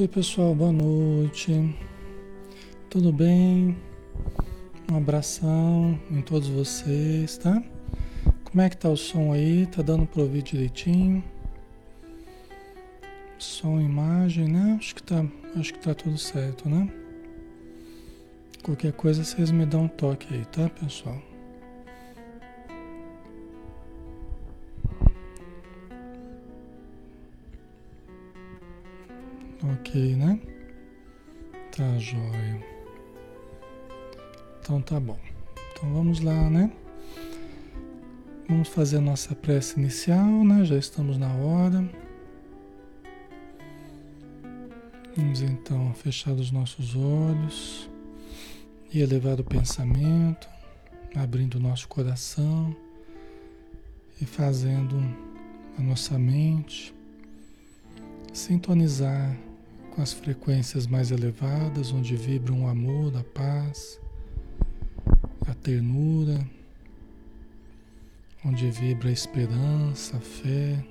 [0.00, 1.76] Oi pessoal, boa noite.
[2.88, 3.76] Tudo bem?
[4.88, 7.60] Um abração em todos vocês, tá?
[8.44, 9.66] Como é que tá o som aí?
[9.66, 11.24] Tá dando para ouvir direitinho?
[13.40, 14.76] Som, imagem, né?
[14.78, 15.26] Acho que tá,
[15.56, 16.88] acho que tá tudo certo, né?
[18.62, 21.20] Qualquer coisa vocês me dão um toque aí, tá, pessoal?
[29.88, 30.38] Ok, né?
[31.74, 32.62] Tá jóia.
[34.60, 35.18] Então tá bom.
[35.72, 36.70] Então vamos lá, né?
[38.46, 40.62] Vamos fazer a nossa prece inicial, né?
[40.66, 41.88] Já estamos na hora.
[45.16, 47.88] Vamos então fechar os nossos olhos
[48.92, 50.46] e elevar o pensamento,
[51.16, 52.76] abrindo o nosso coração
[54.20, 54.96] e fazendo
[55.78, 56.94] a nossa mente
[58.34, 59.47] sintonizar
[59.98, 63.98] com as frequências mais elevadas, onde vibram o amor, a paz,
[65.44, 66.38] a ternura,
[68.44, 70.84] onde vibra a esperança, a fé,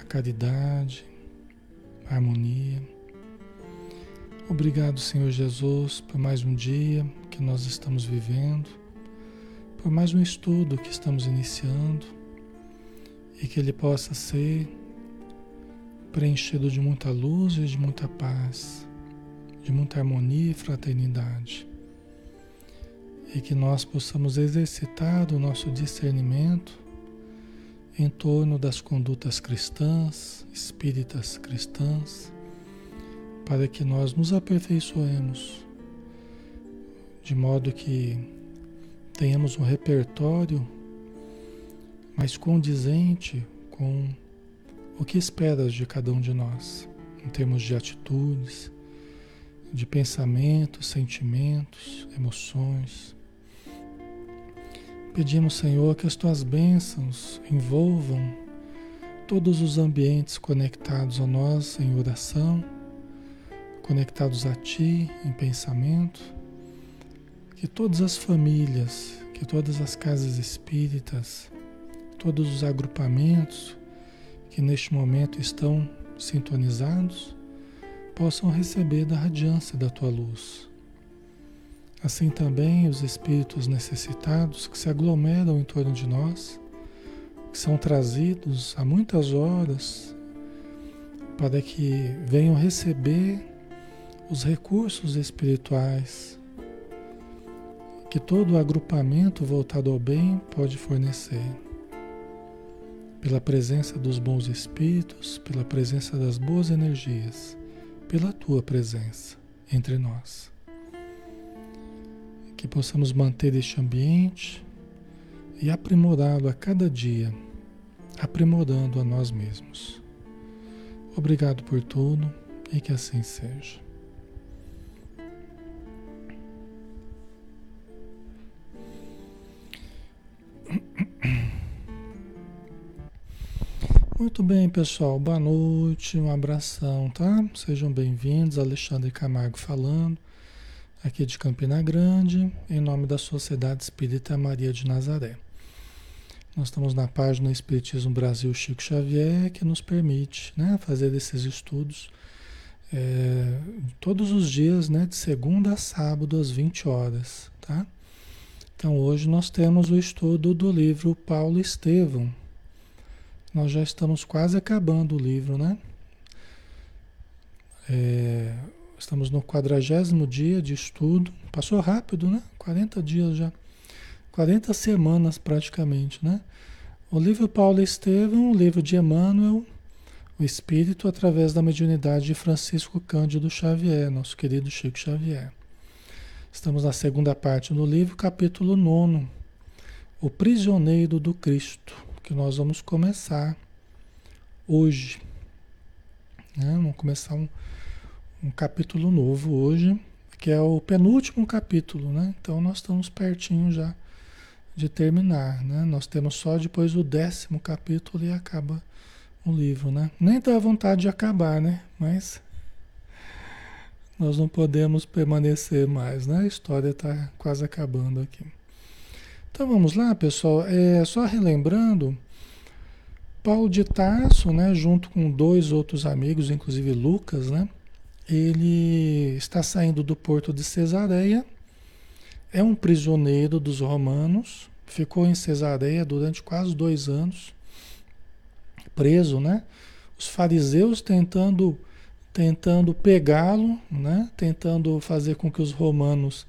[0.00, 1.06] a caridade,
[2.08, 2.82] a harmonia.
[4.48, 8.68] Obrigado, Senhor Jesus, por mais um dia que nós estamos vivendo,
[9.80, 12.04] por mais um estudo que estamos iniciando
[13.40, 14.79] e que ele possa ser
[16.12, 18.86] preenchido de muita luz e de muita paz,
[19.62, 21.66] de muita harmonia e fraternidade.
[23.34, 26.76] E que nós possamos exercitar o nosso discernimento
[27.98, 32.32] em torno das condutas cristãs, espíritas cristãs,
[33.44, 35.64] para que nós nos aperfeiçoemos,
[37.22, 38.18] de modo que
[39.12, 40.66] tenhamos um repertório
[42.16, 44.08] mais condizente com
[45.00, 46.86] o que esperas de cada um de nós,
[47.24, 48.70] em termos de atitudes,
[49.72, 53.16] de pensamentos, sentimentos, emoções?
[55.14, 58.20] Pedimos, Senhor, que as tuas bênçãos envolvam
[59.26, 62.62] todos os ambientes conectados a nós em oração,
[63.80, 66.20] conectados a Ti em pensamento,
[67.56, 71.50] que todas as famílias, que todas as casas espíritas,
[72.18, 73.79] todos os agrupamentos
[74.50, 75.88] que neste momento estão
[76.18, 77.34] sintonizados
[78.14, 80.68] possam receber da radiância da tua luz.
[82.02, 86.60] Assim também os espíritos necessitados que se aglomeram em torno de nós,
[87.52, 90.14] que são trazidos há muitas horas
[91.38, 93.40] para que venham receber
[94.30, 96.38] os recursos espirituais
[98.10, 101.69] que todo agrupamento voltado ao bem pode fornecer
[103.20, 107.56] pela presença dos bons espíritos, pela presença das boas energias,
[108.08, 109.36] pela tua presença
[109.72, 110.50] entre nós.
[112.56, 114.64] Que possamos manter este ambiente
[115.60, 117.32] e aprimorá-lo a cada dia,
[118.18, 120.00] aprimorando a nós mesmos.
[121.16, 122.32] Obrigado por tudo
[122.72, 123.89] e que assim seja.
[134.20, 135.18] Muito bem, pessoal.
[135.18, 137.42] Boa noite, um abração, tá?
[137.54, 138.58] Sejam bem-vindos.
[138.58, 140.18] Alexandre Camargo falando,
[141.02, 145.38] aqui de Campina Grande, em nome da Sociedade Espírita Maria de Nazaré.
[146.54, 152.10] Nós estamos na página Espiritismo Brasil Chico Xavier, que nos permite né, fazer esses estudos
[152.92, 153.58] é,
[153.98, 157.86] todos os dias, né, de segunda a sábado, às 20 horas, tá?
[158.76, 162.30] Então, hoje nós temos o estudo do livro Paulo Estevão
[163.52, 165.76] nós já estamos quase acabando o livro, né?
[167.88, 168.54] É,
[168.96, 171.32] estamos no quadragésimo dia de estudo.
[171.50, 172.42] Passou rápido, né?
[172.58, 173.52] 40 dias já.
[174.30, 176.40] 40 semanas praticamente, né?
[177.10, 179.66] O livro Paulo Estevam, o livro de Emmanuel,
[180.38, 185.52] o Espírito através da mediunidade de Francisco Cândido Xavier, nosso querido Chico Xavier.
[186.52, 189.26] Estamos na segunda parte do livro, capítulo 9,
[190.20, 193.56] O Prisioneiro do Cristo que nós vamos começar
[194.68, 195.20] hoje.
[196.56, 196.74] Né?
[196.74, 197.48] Vamos começar um,
[198.40, 200.00] um capítulo novo hoje,
[200.38, 202.32] que é o penúltimo capítulo, né?
[202.40, 203.92] Então nós estamos pertinho já
[204.76, 205.82] de terminar, né?
[205.82, 208.80] Nós temos só depois o décimo capítulo e acaba
[209.44, 210.08] o livro, né?
[210.20, 211.82] Nem dá vontade de acabar, né?
[211.98, 212.40] Mas
[214.16, 216.42] nós não podemos permanecer mais, né?
[216.42, 218.46] A história está quase acabando aqui.
[219.52, 220.66] Então vamos lá, pessoal.
[220.66, 222.16] É, só relembrando,
[223.42, 227.68] Paulo de Tarso, né, junto com dois outros amigos, inclusive Lucas, né,
[228.28, 231.44] ele está saindo do porto de Cesareia,
[232.52, 237.54] é um prisioneiro dos romanos, ficou em Cesareia durante quase dois anos,
[238.94, 239.62] preso, né?
[240.18, 241.78] Os fariseus tentando
[242.32, 244.28] tentando pegá-lo, né?
[244.36, 246.46] Tentando fazer com que os romanos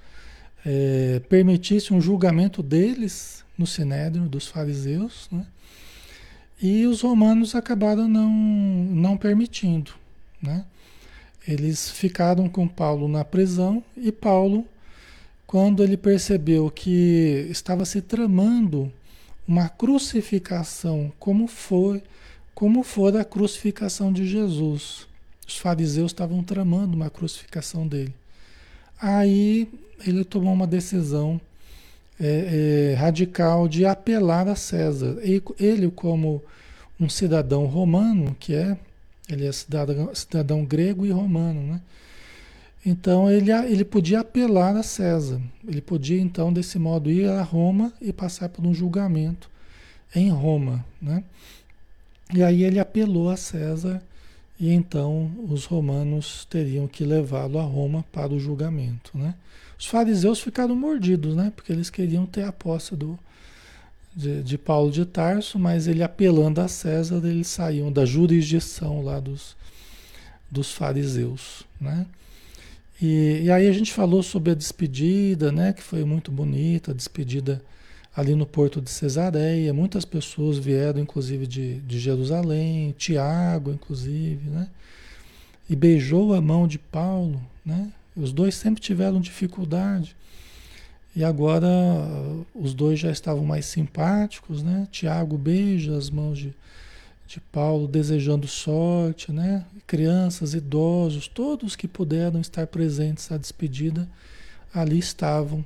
[0.66, 5.46] é, permitissem um julgamento deles no sinédrio dos fariseus, né?
[6.62, 9.94] E os romanos acabaram não, não permitindo,
[10.42, 10.66] né?
[11.48, 14.66] Eles ficaram com Paulo na prisão e Paulo,
[15.48, 18.92] quando ele percebeu que estava se tramando
[19.48, 22.04] uma crucificação, como foi,
[22.54, 25.08] como foi a crucificação de Jesus.
[25.48, 28.14] Os fariseus estavam tramando uma crucificação dele.
[29.02, 29.68] Aí
[30.06, 31.42] ele tomou uma decisão
[32.20, 35.18] é, é, radical de apelar a César.
[35.60, 36.44] Ele, como
[37.00, 38.78] um cidadão romano, que é,
[39.28, 41.82] ele é cidadão, cidadão grego e romano, né?
[42.86, 45.42] Então ele, ele podia apelar a César.
[45.68, 49.50] Ele podia então desse modo ir a Roma e passar por um julgamento
[50.16, 51.24] em Roma, né?
[52.34, 54.02] E aí ele apelou a César
[54.62, 59.34] e então os romanos teriam que levá-lo a Roma para o julgamento, né?
[59.78, 61.52] Os fariseus ficaram mordidos, né?
[61.56, 63.18] Porque eles queriam ter a posse do,
[64.16, 69.20] de, de, Paulo de Tarso, mas ele apelando a César, eles saíam da jurisdição lá
[69.20, 69.58] dos,
[70.52, 72.06] dos fariseus, né?
[73.02, 75.74] E, e, aí a gente falou sobre a despedida, né?
[75.74, 77.64] Que foi muito bonita, a despedida
[78.16, 79.74] ali no porto de Cesareia.
[79.74, 84.68] Muitas pessoas vieram, inclusive de, de Jerusalém, Tiago, inclusive, né?
[85.70, 87.92] E beijou a mão de Paulo, né?
[88.16, 90.16] Os dois sempre tiveram dificuldade.
[91.16, 91.68] E agora
[92.54, 94.88] os dois já estavam mais simpáticos, né?
[94.92, 96.54] Tiago beija as mãos de,
[97.28, 99.66] de Paulo, desejando sorte, né?
[99.88, 104.08] Crianças, idosos, todos que puderam estar presentes à despedida,
[104.74, 105.66] ali estavam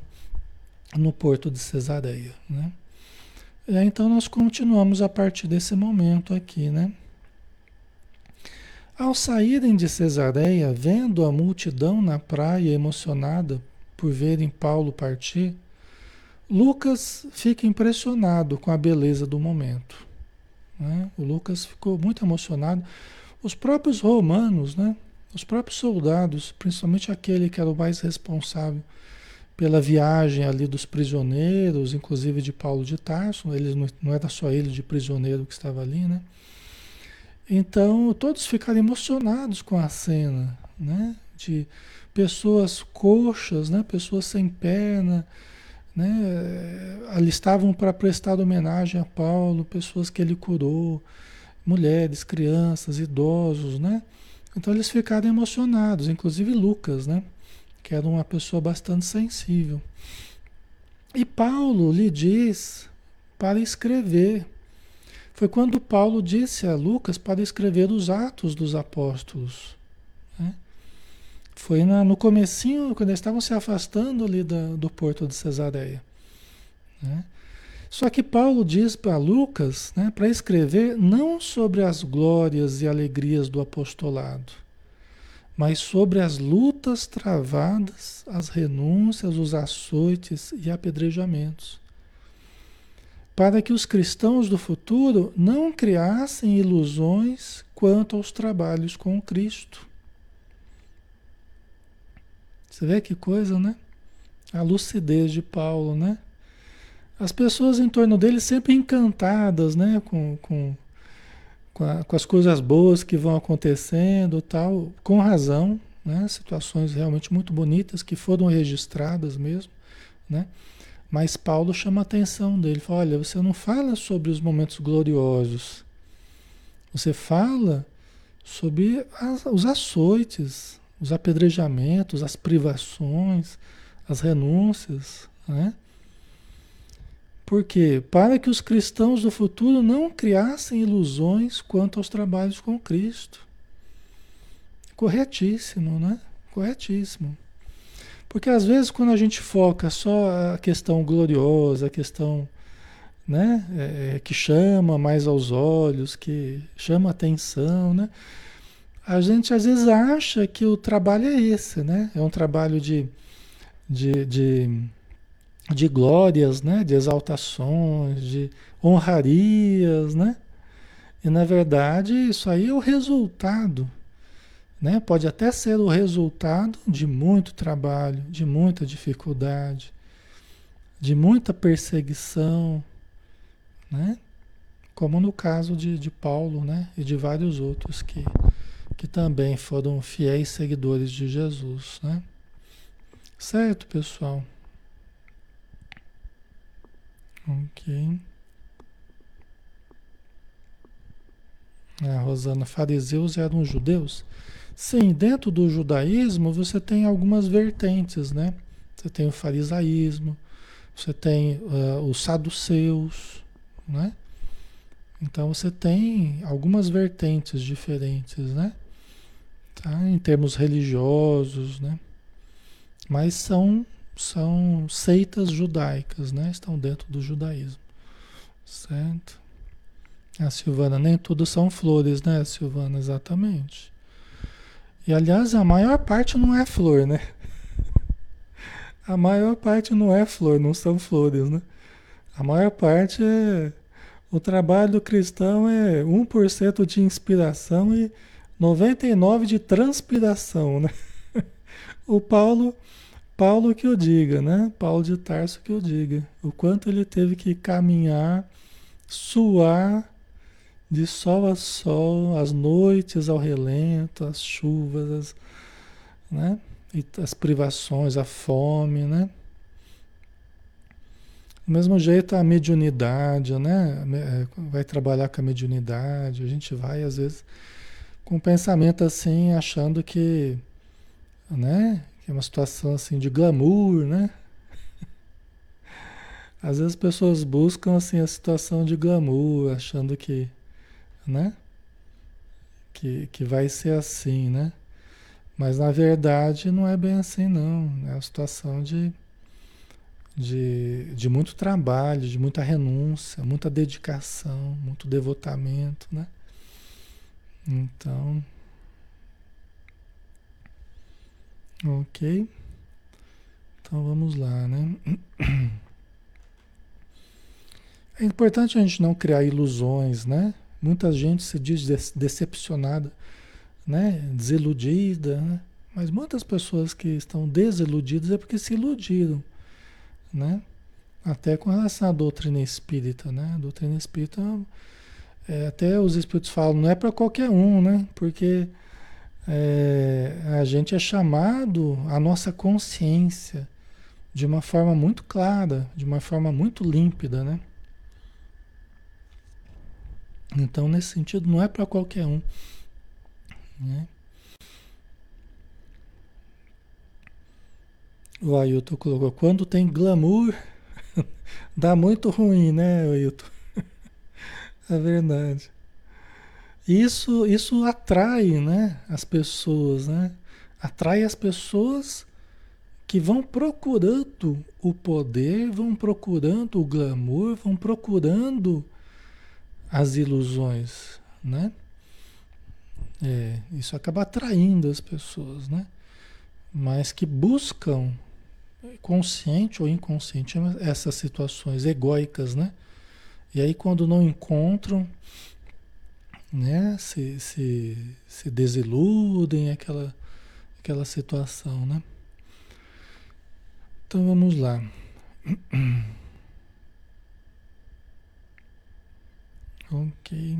[0.97, 2.71] no porto de Cesareia, né?
[3.67, 6.91] Aí, então nós continuamos a partir desse momento aqui, né?
[8.97, 13.61] Ao saírem de Cesareia, vendo a multidão na praia emocionada
[13.97, 15.53] por verem Paulo partir,
[16.49, 20.05] Lucas fica impressionado com a beleza do momento.
[20.79, 21.09] Né?
[21.17, 22.83] O Lucas ficou muito emocionado.
[23.41, 24.95] Os próprios romanos, né?
[25.33, 28.81] os próprios soldados, principalmente aquele que era o mais responsável
[29.55, 34.69] pela viagem ali dos prisioneiros, inclusive de Paulo de Tarso, eles não, era só ele
[34.69, 36.21] de prisioneiro que estava ali, né?
[37.49, 41.15] Então, todos ficaram emocionados com a cena, né?
[41.37, 41.65] De
[42.13, 43.83] pessoas coxas, né?
[43.87, 45.25] Pessoas sem perna,
[45.95, 46.99] né?
[47.09, 51.01] Ali estavam para prestar homenagem a Paulo, pessoas que ele curou,
[51.65, 54.01] mulheres, crianças, idosos, né?
[54.57, 57.23] Então eles ficaram emocionados, inclusive Lucas, né?
[57.85, 59.79] Que era uma pessoa bastante sensível.
[61.13, 62.89] E Paulo lhe diz
[63.37, 64.45] para escrever
[65.35, 69.75] foi quando Paulo disse a Lucas para escrever os Atos dos Apóstolos.
[70.39, 70.55] Né?
[71.53, 76.01] Foi na, no comecinho, quando eles estavam se afastando ali da, do porto de Cesareia.
[77.03, 77.25] Né?
[77.89, 83.49] Só que Paulo diz para Lucas né, para escrever não sobre as glórias e alegrias
[83.49, 84.53] do apostolado,
[85.57, 91.79] mas sobre as lutas travadas, as renúncias, os açoites e apedrejamentos
[93.35, 99.85] para que os cristãos do futuro não criassem ilusões quanto aos trabalhos com Cristo.
[102.69, 103.75] Você vê que coisa, né?
[104.53, 106.17] A lucidez de Paulo, né?
[107.19, 110.01] As pessoas em torno dele sempre encantadas, né?
[110.05, 110.75] Com, com,
[111.75, 116.25] com, a, com as coisas boas que vão acontecendo tal, com razão, né?
[116.29, 119.71] Situações realmente muito bonitas que foram registradas mesmo,
[120.27, 120.47] né?
[121.11, 125.83] Mas Paulo chama a atenção dele, fala, olha, você não fala sobre os momentos gloriosos.
[126.93, 127.85] Você fala
[128.43, 133.57] sobre as, os açoites, os apedrejamentos, as privações,
[134.07, 135.73] as renúncias, né?
[137.45, 143.39] Porque para que os cristãos do futuro não criassem ilusões quanto aos trabalhos com Cristo.
[144.95, 146.19] Corretíssimo, né?
[146.51, 147.37] Corretíssimo.
[148.27, 152.47] Porque às vezes quando a gente foca só a questão gloriosa, a questão
[153.27, 158.09] né, é, que chama mais aos olhos, que chama atenção, né?
[159.05, 162.11] A gente às vezes acha que o trabalho é esse, né?
[162.15, 163.07] É um trabalho de,
[163.87, 164.79] de, de,
[165.73, 166.83] de glórias, né?
[166.83, 168.49] De exaltações, de
[168.83, 170.37] honrarias, né?
[171.23, 173.89] E na verdade, isso aí é o resultado,
[174.79, 174.99] né?
[174.99, 179.91] Pode até ser o resultado de muito trabalho, de muita dificuldade,
[180.99, 182.83] de muita perseguição,
[183.89, 184.17] né?
[184.93, 186.89] Como no caso de, de Paulo, né?
[186.95, 188.23] E de vários outros que,
[188.95, 192.21] que também foram fiéis seguidores de Jesus, né?
[193.37, 194.43] Certo, pessoal?
[197.65, 198.19] Ok.
[202.03, 204.25] A Rosana, fariseus eram judeus?
[204.75, 208.53] Sim, dentro do judaísmo você tem algumas vertentes, né?
[208.95, 210.35] Você tem o farisaísmo,
[210.95, 213.43] você tem uh, os saduceus,
[213.87, 214.13] né?
[215.21, 218.73] Então você tem algumas vertentes diferentes, né?
[219.75, 219.91] Tá?
[220.09, 221.97] Em termos religiosos, né?
[223.07, 226.49] Mas são, são seitas judaicas, né?
[226.51, 227.79] Estão dentro do judaísmo,
[228.65, 229.39] certo?
[230.39, 232.99] A Silvana, nem tudo são flores, né, Silvana?
[232.99, 233.91] Exatamente.
[235.07, 237.21] E aliás, a maior parte não é flor, né?
[239.07, 241.61] A maior parte não é flor, não são flores, né?
[242.35, 243.71] A maior parte é.
[244.31, 248.11] O trabalho cristão é 1% de inspiração e
[248.59, 250.89] 99% de transpiração, né?
[252.07, 252.75] O Paulo,
[253.37, 254.71] Paulo que eu diga, né?
[254.79, 256.25] Paulo de Tarso que eu diga.
[256.41, 258.49] O quanto ele teve que caminhar,
[259.07, 260.09] suar
[260.89, 265.35] de sol a sol, as noites ao relento, as chuvas, as,
[266.31, 266.59] né?
[266.93, 269.29] E as privações, a fome, né?
[271.67, 274.05] Do mesmo jeito a mediunidade, né?
[274.13, 277.43] É, vai trabalhar com a mediunidade, a gente vai às vezes
[278.23, 280.57] com um pensamento assim, achando que,
[281.49, 282.01] né?
[282.27, 284.29] É uma situação assim de glamour, né?
[286.61, 290.49] Às vezes as pessoas buscam assim a situação de glamour, achando que
[291.25, 291.53] né?
[292.93, 294.71] Que, que vai ser assim, né?
[295.57, 297.91] Mas na verdade não é bem assim não.
[298.07, 299.11] É uma situação de,
[300.35, 306.27] de, de muito trabalho, de muita renúncia, muita dedicação, muito devotamento, né?
[307.67, 308.43] Então.
[311.85, 312.47] Ok.
[313.81, 314.95] Então vamos lá, né?
[318.17, 320.53] É importante a gente não criar ilusões, né?
[320.81, 323.11] Muita gente se diz decepcionada,
[323.85, 324.11] né?
[324.31, 325.59] desiludida, né?
[325.93, 329.43] mas muitas pessoas que estão desiludidas é porque se iludiram,
[330.33, 330.61] né?
[331.25, 333.51] Até com relação à doutrina espírita, né?
[333.55, 334.41] A doutrina espírita,
[335.49, 338.07] é, até os espíritos falam, não é para qualquer um, né?
[338.15, 338.65] Porque
[339.47, 343.67] é, a gente é chamado a nossa consciência
[344.33, 347.59] de uma forma muito clara, de uma forma muito límpida, né?
[350.57, 352.41] Então, nesse sentido, não é para qualquer um.
[353.79, 354.07] Né?
[358.41, 360.53] O Ailton colocou, quando tem glamour,
[361.75, 363.45] dá muito ruim, né, Ailton?
[364.89, 365.74] é verdade.
[366.87, 370.31] Isso, isso atrai, né, as pessoas, né?
[370.79, 372.25] Atrai as pessoas
[373.07, 378.85] que vão procurando o poder, vão procurando o glamour, vão procurando
[379.91, 381.71] as ilusões, né?
[383.23, 385.87] É, isso acaba atraindo as pessoas, né?
[386.73, 388.11] Mas que buscam,
[389.01, 392.71] consciente ou inconsciente, essas situações egóicas, né?
[393.53, 395.07] E aí quando não encontram,
[396.55, 396.97] né?
[396.99, 397.97] Se, se,
[398.27, 400.15] se desiludem, aquela,
[400.79, 402.01] aquela situação, né?
[404.07, 404.81] Então vamos lá.
[409.91, 410.57] Ok.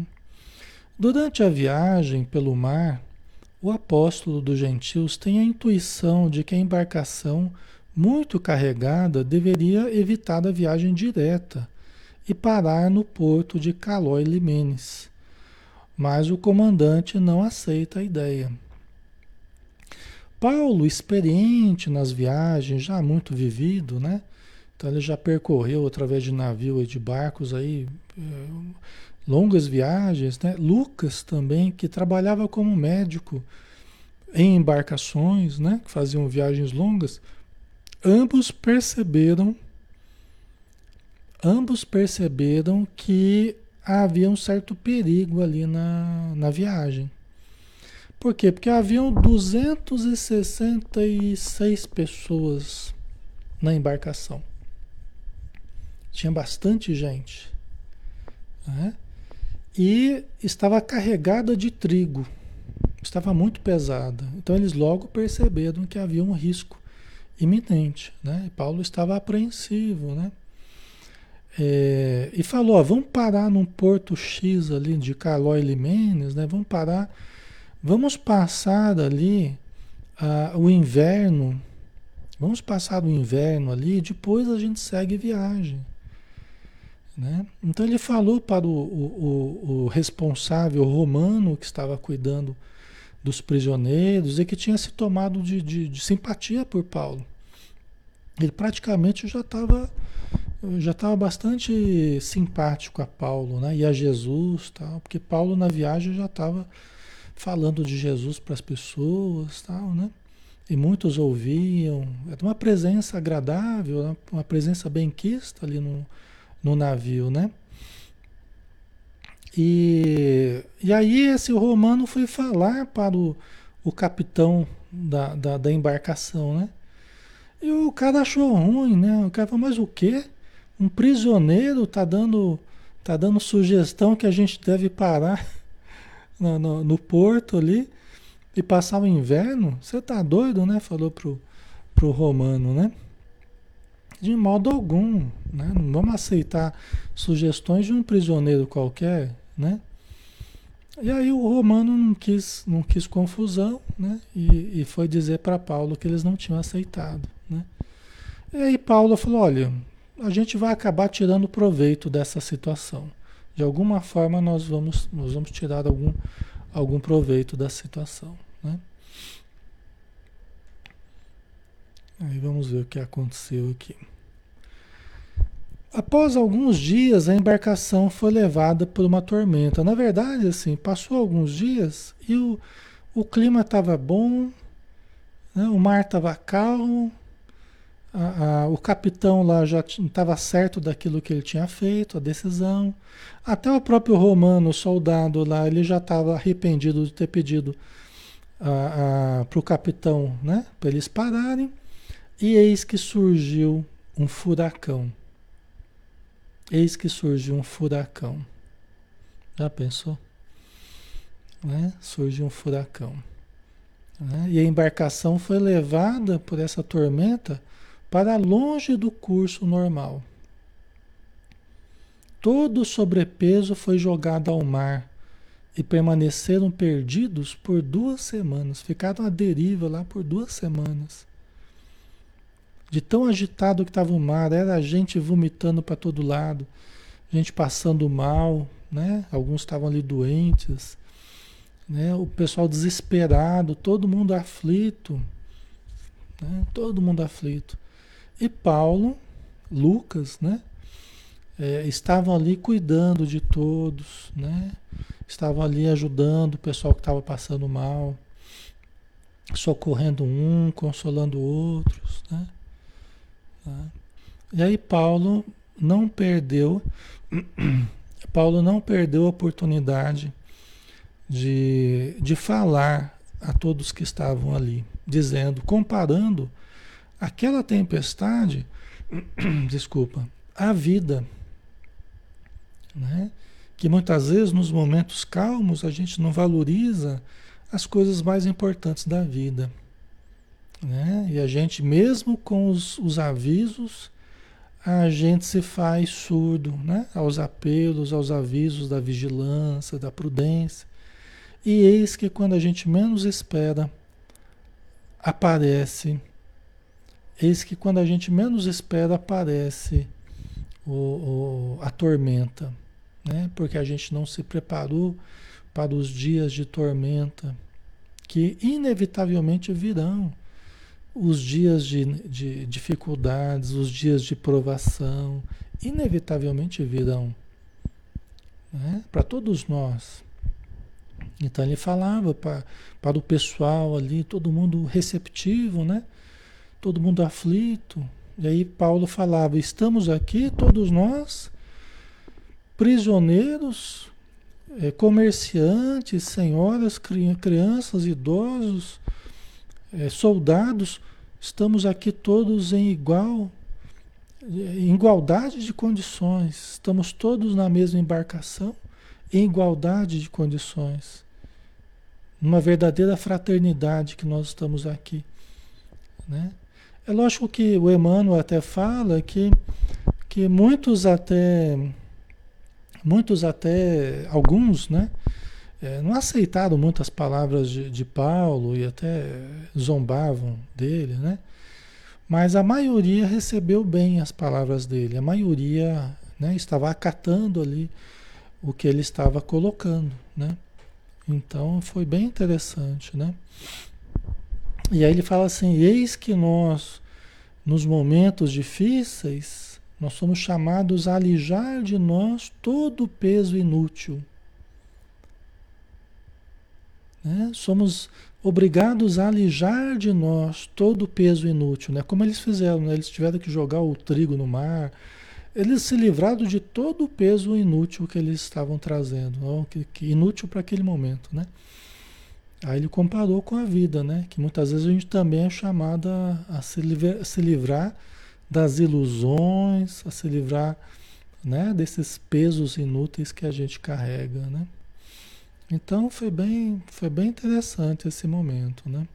[0.97, 3.01] Durante a viagem pelo mar,
[3.61, 7.51] o apóstolo dos gentios tem a intuição de que a embarcação
[7.95, 11.67] muito carregada deveria evitar a viagem direta
[12.29, 15.09] e parar no porto de Calói Limenes.
[15.97, 18.51] Mas o comandante não aceita a ideia.
[20.39, 24.21] Paulo, experiente nas viagens, já muito vivido, né?
[24.75, 27.87] Então ele já percorreu através de navio e de barcos aí
[28.17, 28.47] eh,
[29.27, 30.55] longas viagens, né?
[30.57, 33.41] Lucas também, que trabalhava como médico
[34.33, 35.81] em embarcações, né?
[35.83, 37.21] Que faziam viagens longas.
[38.03, 39.55] Ambos perceberam,
[41.43, 47.09] ambos perceberam que havia um certo perigo ali na, na viagem.
[48.19, 48.51] Por quê?
[48.51, 52.93] Porque haviam 266 pessoas
[53.61, 54.43] na embarcação.
[56.11, 57.53] Tinha bastante gente.
[58.65, 58.95] Né?
[59.77, 62.25] e estava carregada de trigo,
[63.01, 64.23] estava muito pesada.
[64.37, 66.79] Então eles logo perceberam que havia um risco
[67.39, 68.45] iminente, né?
[68.48, 70.31] E Paulo estava apreensivo, né?
[71.57, 76.46] É, e falou: ó, vamos parar num porto X ali de Calói Limenes, né?
[76.46, 77.09] Vamos parar,
[77.81, 79.57] vamos passar ali
[80.22, 81.59] uh, o inverno,
[82.39, 85.79] vamos passar o inverno ali, depois a gente segue viagem.
[87.18, 87.46] Né?
[87.63, 92.53] Então ele falou para o, o, o, responsável romano que estava cuidando
[93.24, 97.25] dos prisioneiros e que tinha se tomado de, de, de simpatia por Paulo.
[98.37, 99.89] Ele praticamente já estava
[100.79, 103.75] já estava bastante simpático a Paulo, né?
[103.75, 106.68] E a Jesus, tal, porque Paulo na viagem já estava
[107.35, 110.09] falando de Jesus para as pessoas, tal, né?
[110.70, 112.07] E muitos ouviam.
[112.31, 114.18] Era uma presença agradável, né?
[114.31, 116.05] uma presença benquista ali no,
[116.63, 117.51] no navio, né?
[119.57, 123.35] E, e aí esse romano foi falar para o,
[123.83, 126.70] o capitão da, da, da embarcação, né?
[127.61, 129.25] E o cara achou ruim, né?
[129.25, 130.25] O cara falou, mas o quê?
[130.79, 132.59] Um prisioneiro tá dando,
[133.03, 135.46] tá dando sugestão que a gente deve parar
[136.40, 137.90] no, no, no porto ali
[138.55, 139.77] e passar o inverno?
[139.81, 140.79] Você tá doido, né?
[140.79, 141.42] Falou pro,
[141.94, 142.92] pro romano, né?
[144.22, 145.72] De modo algum, né?
[145.75, 146.74] Não vamos aceitar
[147.14, 149.79] sugestões de um prisioneiro qualquer, né?
[151.01, 154.20] E aí o romano não quis, não quis confusão, né?
[154.33, 157.66] E, e foi dizer para Paulo que eles não tinham aceitado, né?
[158.53, 159.72] E aí Paulo falou, olha,
[160.19, 163.09] a gente vai acabar tirando proveito dessa situação.
[163.55, 166.13] De alguma forma nós vamos, nós vamos tirar algum,
[166.73, 168.37] algum proveito da situação.
[168.63, 168.79] Né?
[172.19, 173.95] Aí vamos ver o que aconteceu aqui.
[175.93, 179.81] Após alguns dias, a embarcação foi levada por uma tormenta.
[179.81, 182.59] Na verdade, assim, passou alguns dias e o,
[183.13, 184.51] o clima estava bom,
[185.55, 185.63] né?
[185.69, 187.09] o mar estava calmo,
[188.15, 192.95] a, a, o capitão lá já estava certo daquilo que ele tinha feito, a decisão.
[193.45, 197.75] Até o próprio Romano, o soldado lá, ele já estava arrependido de ter pedido
[198.57, 201.71] para o capitão, né, para eles pararem.
[202.41, 203.85] E eis que surgiu
[204.17, 205.11] um furacão.
[206.71, 208.43] Eis que surgiu um furacão.
[209.57, 210.17] Já pensou?
[211.63, 211.93] Né?
[211.99, 213.13] Surgiu um furacão.
[214.19, 214.47] Né?
[214.49, 217.61] E a embarcação foi levada por essa tormenta
[218.09, 220.24] para longe do curso normal.
[222.41, 225.09] Todo o sobrepeso foi jogado ao mar
[225.77, 228.81] e permaneceram perdidos por duas semanas.
[228.81, 231.25] Ficaram à deriva lá por duas semanas.
[232.89, 236.65] De tão agitado que estava o mar, era gente vomitando para todo lado,
[237.31, 239.25] gente passando mal, né?
[239.31, 240.98] Alguns estavam ali doentes,
[241.89, 242.13] né?
[242.15, 245.20] O pessoal desesperado, todo mundo aflito,
[246.41, 246.65] né?
[246.74, 247.77] Todo mundo aflito.
[248.39, 249.17] E Paulo,
[249.71, 250.61] Lucas, né?
[251.57, 254.71] É, estavam ali cuidando de todos, né?
[255.27, 258.15] Estavam ali ajudando o pessoal que estava passando mal,
[259.53, 262.48] socorrendo um, consolando outros, né?
[263.63, 263.85] Tá?
[264.53, 265.45] E aí Paulo
[265.79, 266.81] não perdeu,
[268.31, 270.31] Paulo não perdeu a oportunidade
[271.27, 276.50] de, de falar a todos que estavam ali, dizendo, comparando
[277.25, 278.68] aquela tempestade,
[279.68, 281.25] desculpa, a vida,
[282.96, 283.31] né?
[283.75, 287.20] Que muitas vezes nos momentos calmos a gente não valoriza
[287.72, 289.72] as coisas mais importantes da vida,
[290.83, 291.27] né?
[291.31, 294.11] E a gente, mesmo com os, os avisos,
[294.85, 297.07] a gente se faz surdo, né?
[297.16, 300.88] Aos apelos, aos avisos da vigilância, da prudência.
[301.66, 303.90] E eis que quando a gente menos espera,
[305.20, 306.22] aparece
[307.41, 310.07] Eis que quando a gente menos espera aparece
[310.85, 312.71] o, o, a tormenta,
[313.25, 313.50] né?
[313.55, 315.15] porque a gente não se preparou
[315.74, 317.55] para os dias de tormenta
[318.27, 320.31] que inevitavelmente virão.
[321.13, 325.41] Os dias de, de dificuldades, os dias de provação,
[325.81, 327.33] inevitavelmente virão
[328.71, 329.03] né?
[329.11, 330.24] para todos nós.
[331.41, 332.63] Então ele falava para,
[333.01, 336.03] para o pessoal ali, todo mundo receptivo, né?
[336.85, 338.07] Todo mundo aflito.
[338.37, 341.50] E aí Paulo falava: estamos aqui, todos nós,
[342.77, 344.11] prisioneiros,
[344.79, 349.00] é, comerciantes, senhoras, crianças, idosos,
[349.91, 351.01] é, soldados,
[351.41, 353.50] estamos aqui todos em igual,
[354.43, 358.75] em igualdade de condições, estamos todos na mesma embarcação
[359.33, 361.25] em igualdade de condições,
[362.39, 365.25] numa verdadeira fraternidade que nós estamos aqui.
[366.27, 366.51] Né?
[367.07, 369.51] É lógico que o Emmanuel até fala que,
[370.27, 371.77] que muitos até,
[373.03, 375.11] muitos até, alguns, né?
[375.79, 379.39] É, não aceitaram muitas palavras de, de Paulo e até
[379.77, 381.37] zombavam dele, né?
[382.27, 387.87] Mas a maioria recebeu bem as palavras dele, a maioria né, estava acatando ali
[388.63, 390.57] o que ele estava colocando, né?
[391.29, 393.31] Então foi bem interessante, né?
[394.91, 397.01] E aí ele fala assim: eis que nós,
[397.65, 404.21] nos momentos difíceis, nós somos chamados a alijar de nós todo o peso inútil.
[407.24, 407.51] Né?
[407.53, 408.09] Somos
[408.43, 412.03] obrigados a alijar de nós todo o peso inútil, né?
[412.03, 412.93] Como eles fizeram, né?
[412.93, 414.91] Eles tiveram que jogar o trigo no mar,
[415.55, 419.65] eles se livraram de todo o peso inútil que eles estavam trazendo?
[419.69, 421.48] Que, que inútil para aquele momento, né?
[422.65, 424.25] Aí ele comparou com a vida, né?
[424.27, 426.09] Que muitas vezes a gente também é chamado
[426.49, 427.95] a, se, livrar, se livrar
[428.49, 430.75] das ilusões, a se livrar
[431.43, 434.65] né, desses pesos inúteis que a gente carrega, né?
[435.71, 439.07] Então foi bem, foi bem interessante esse momento, né?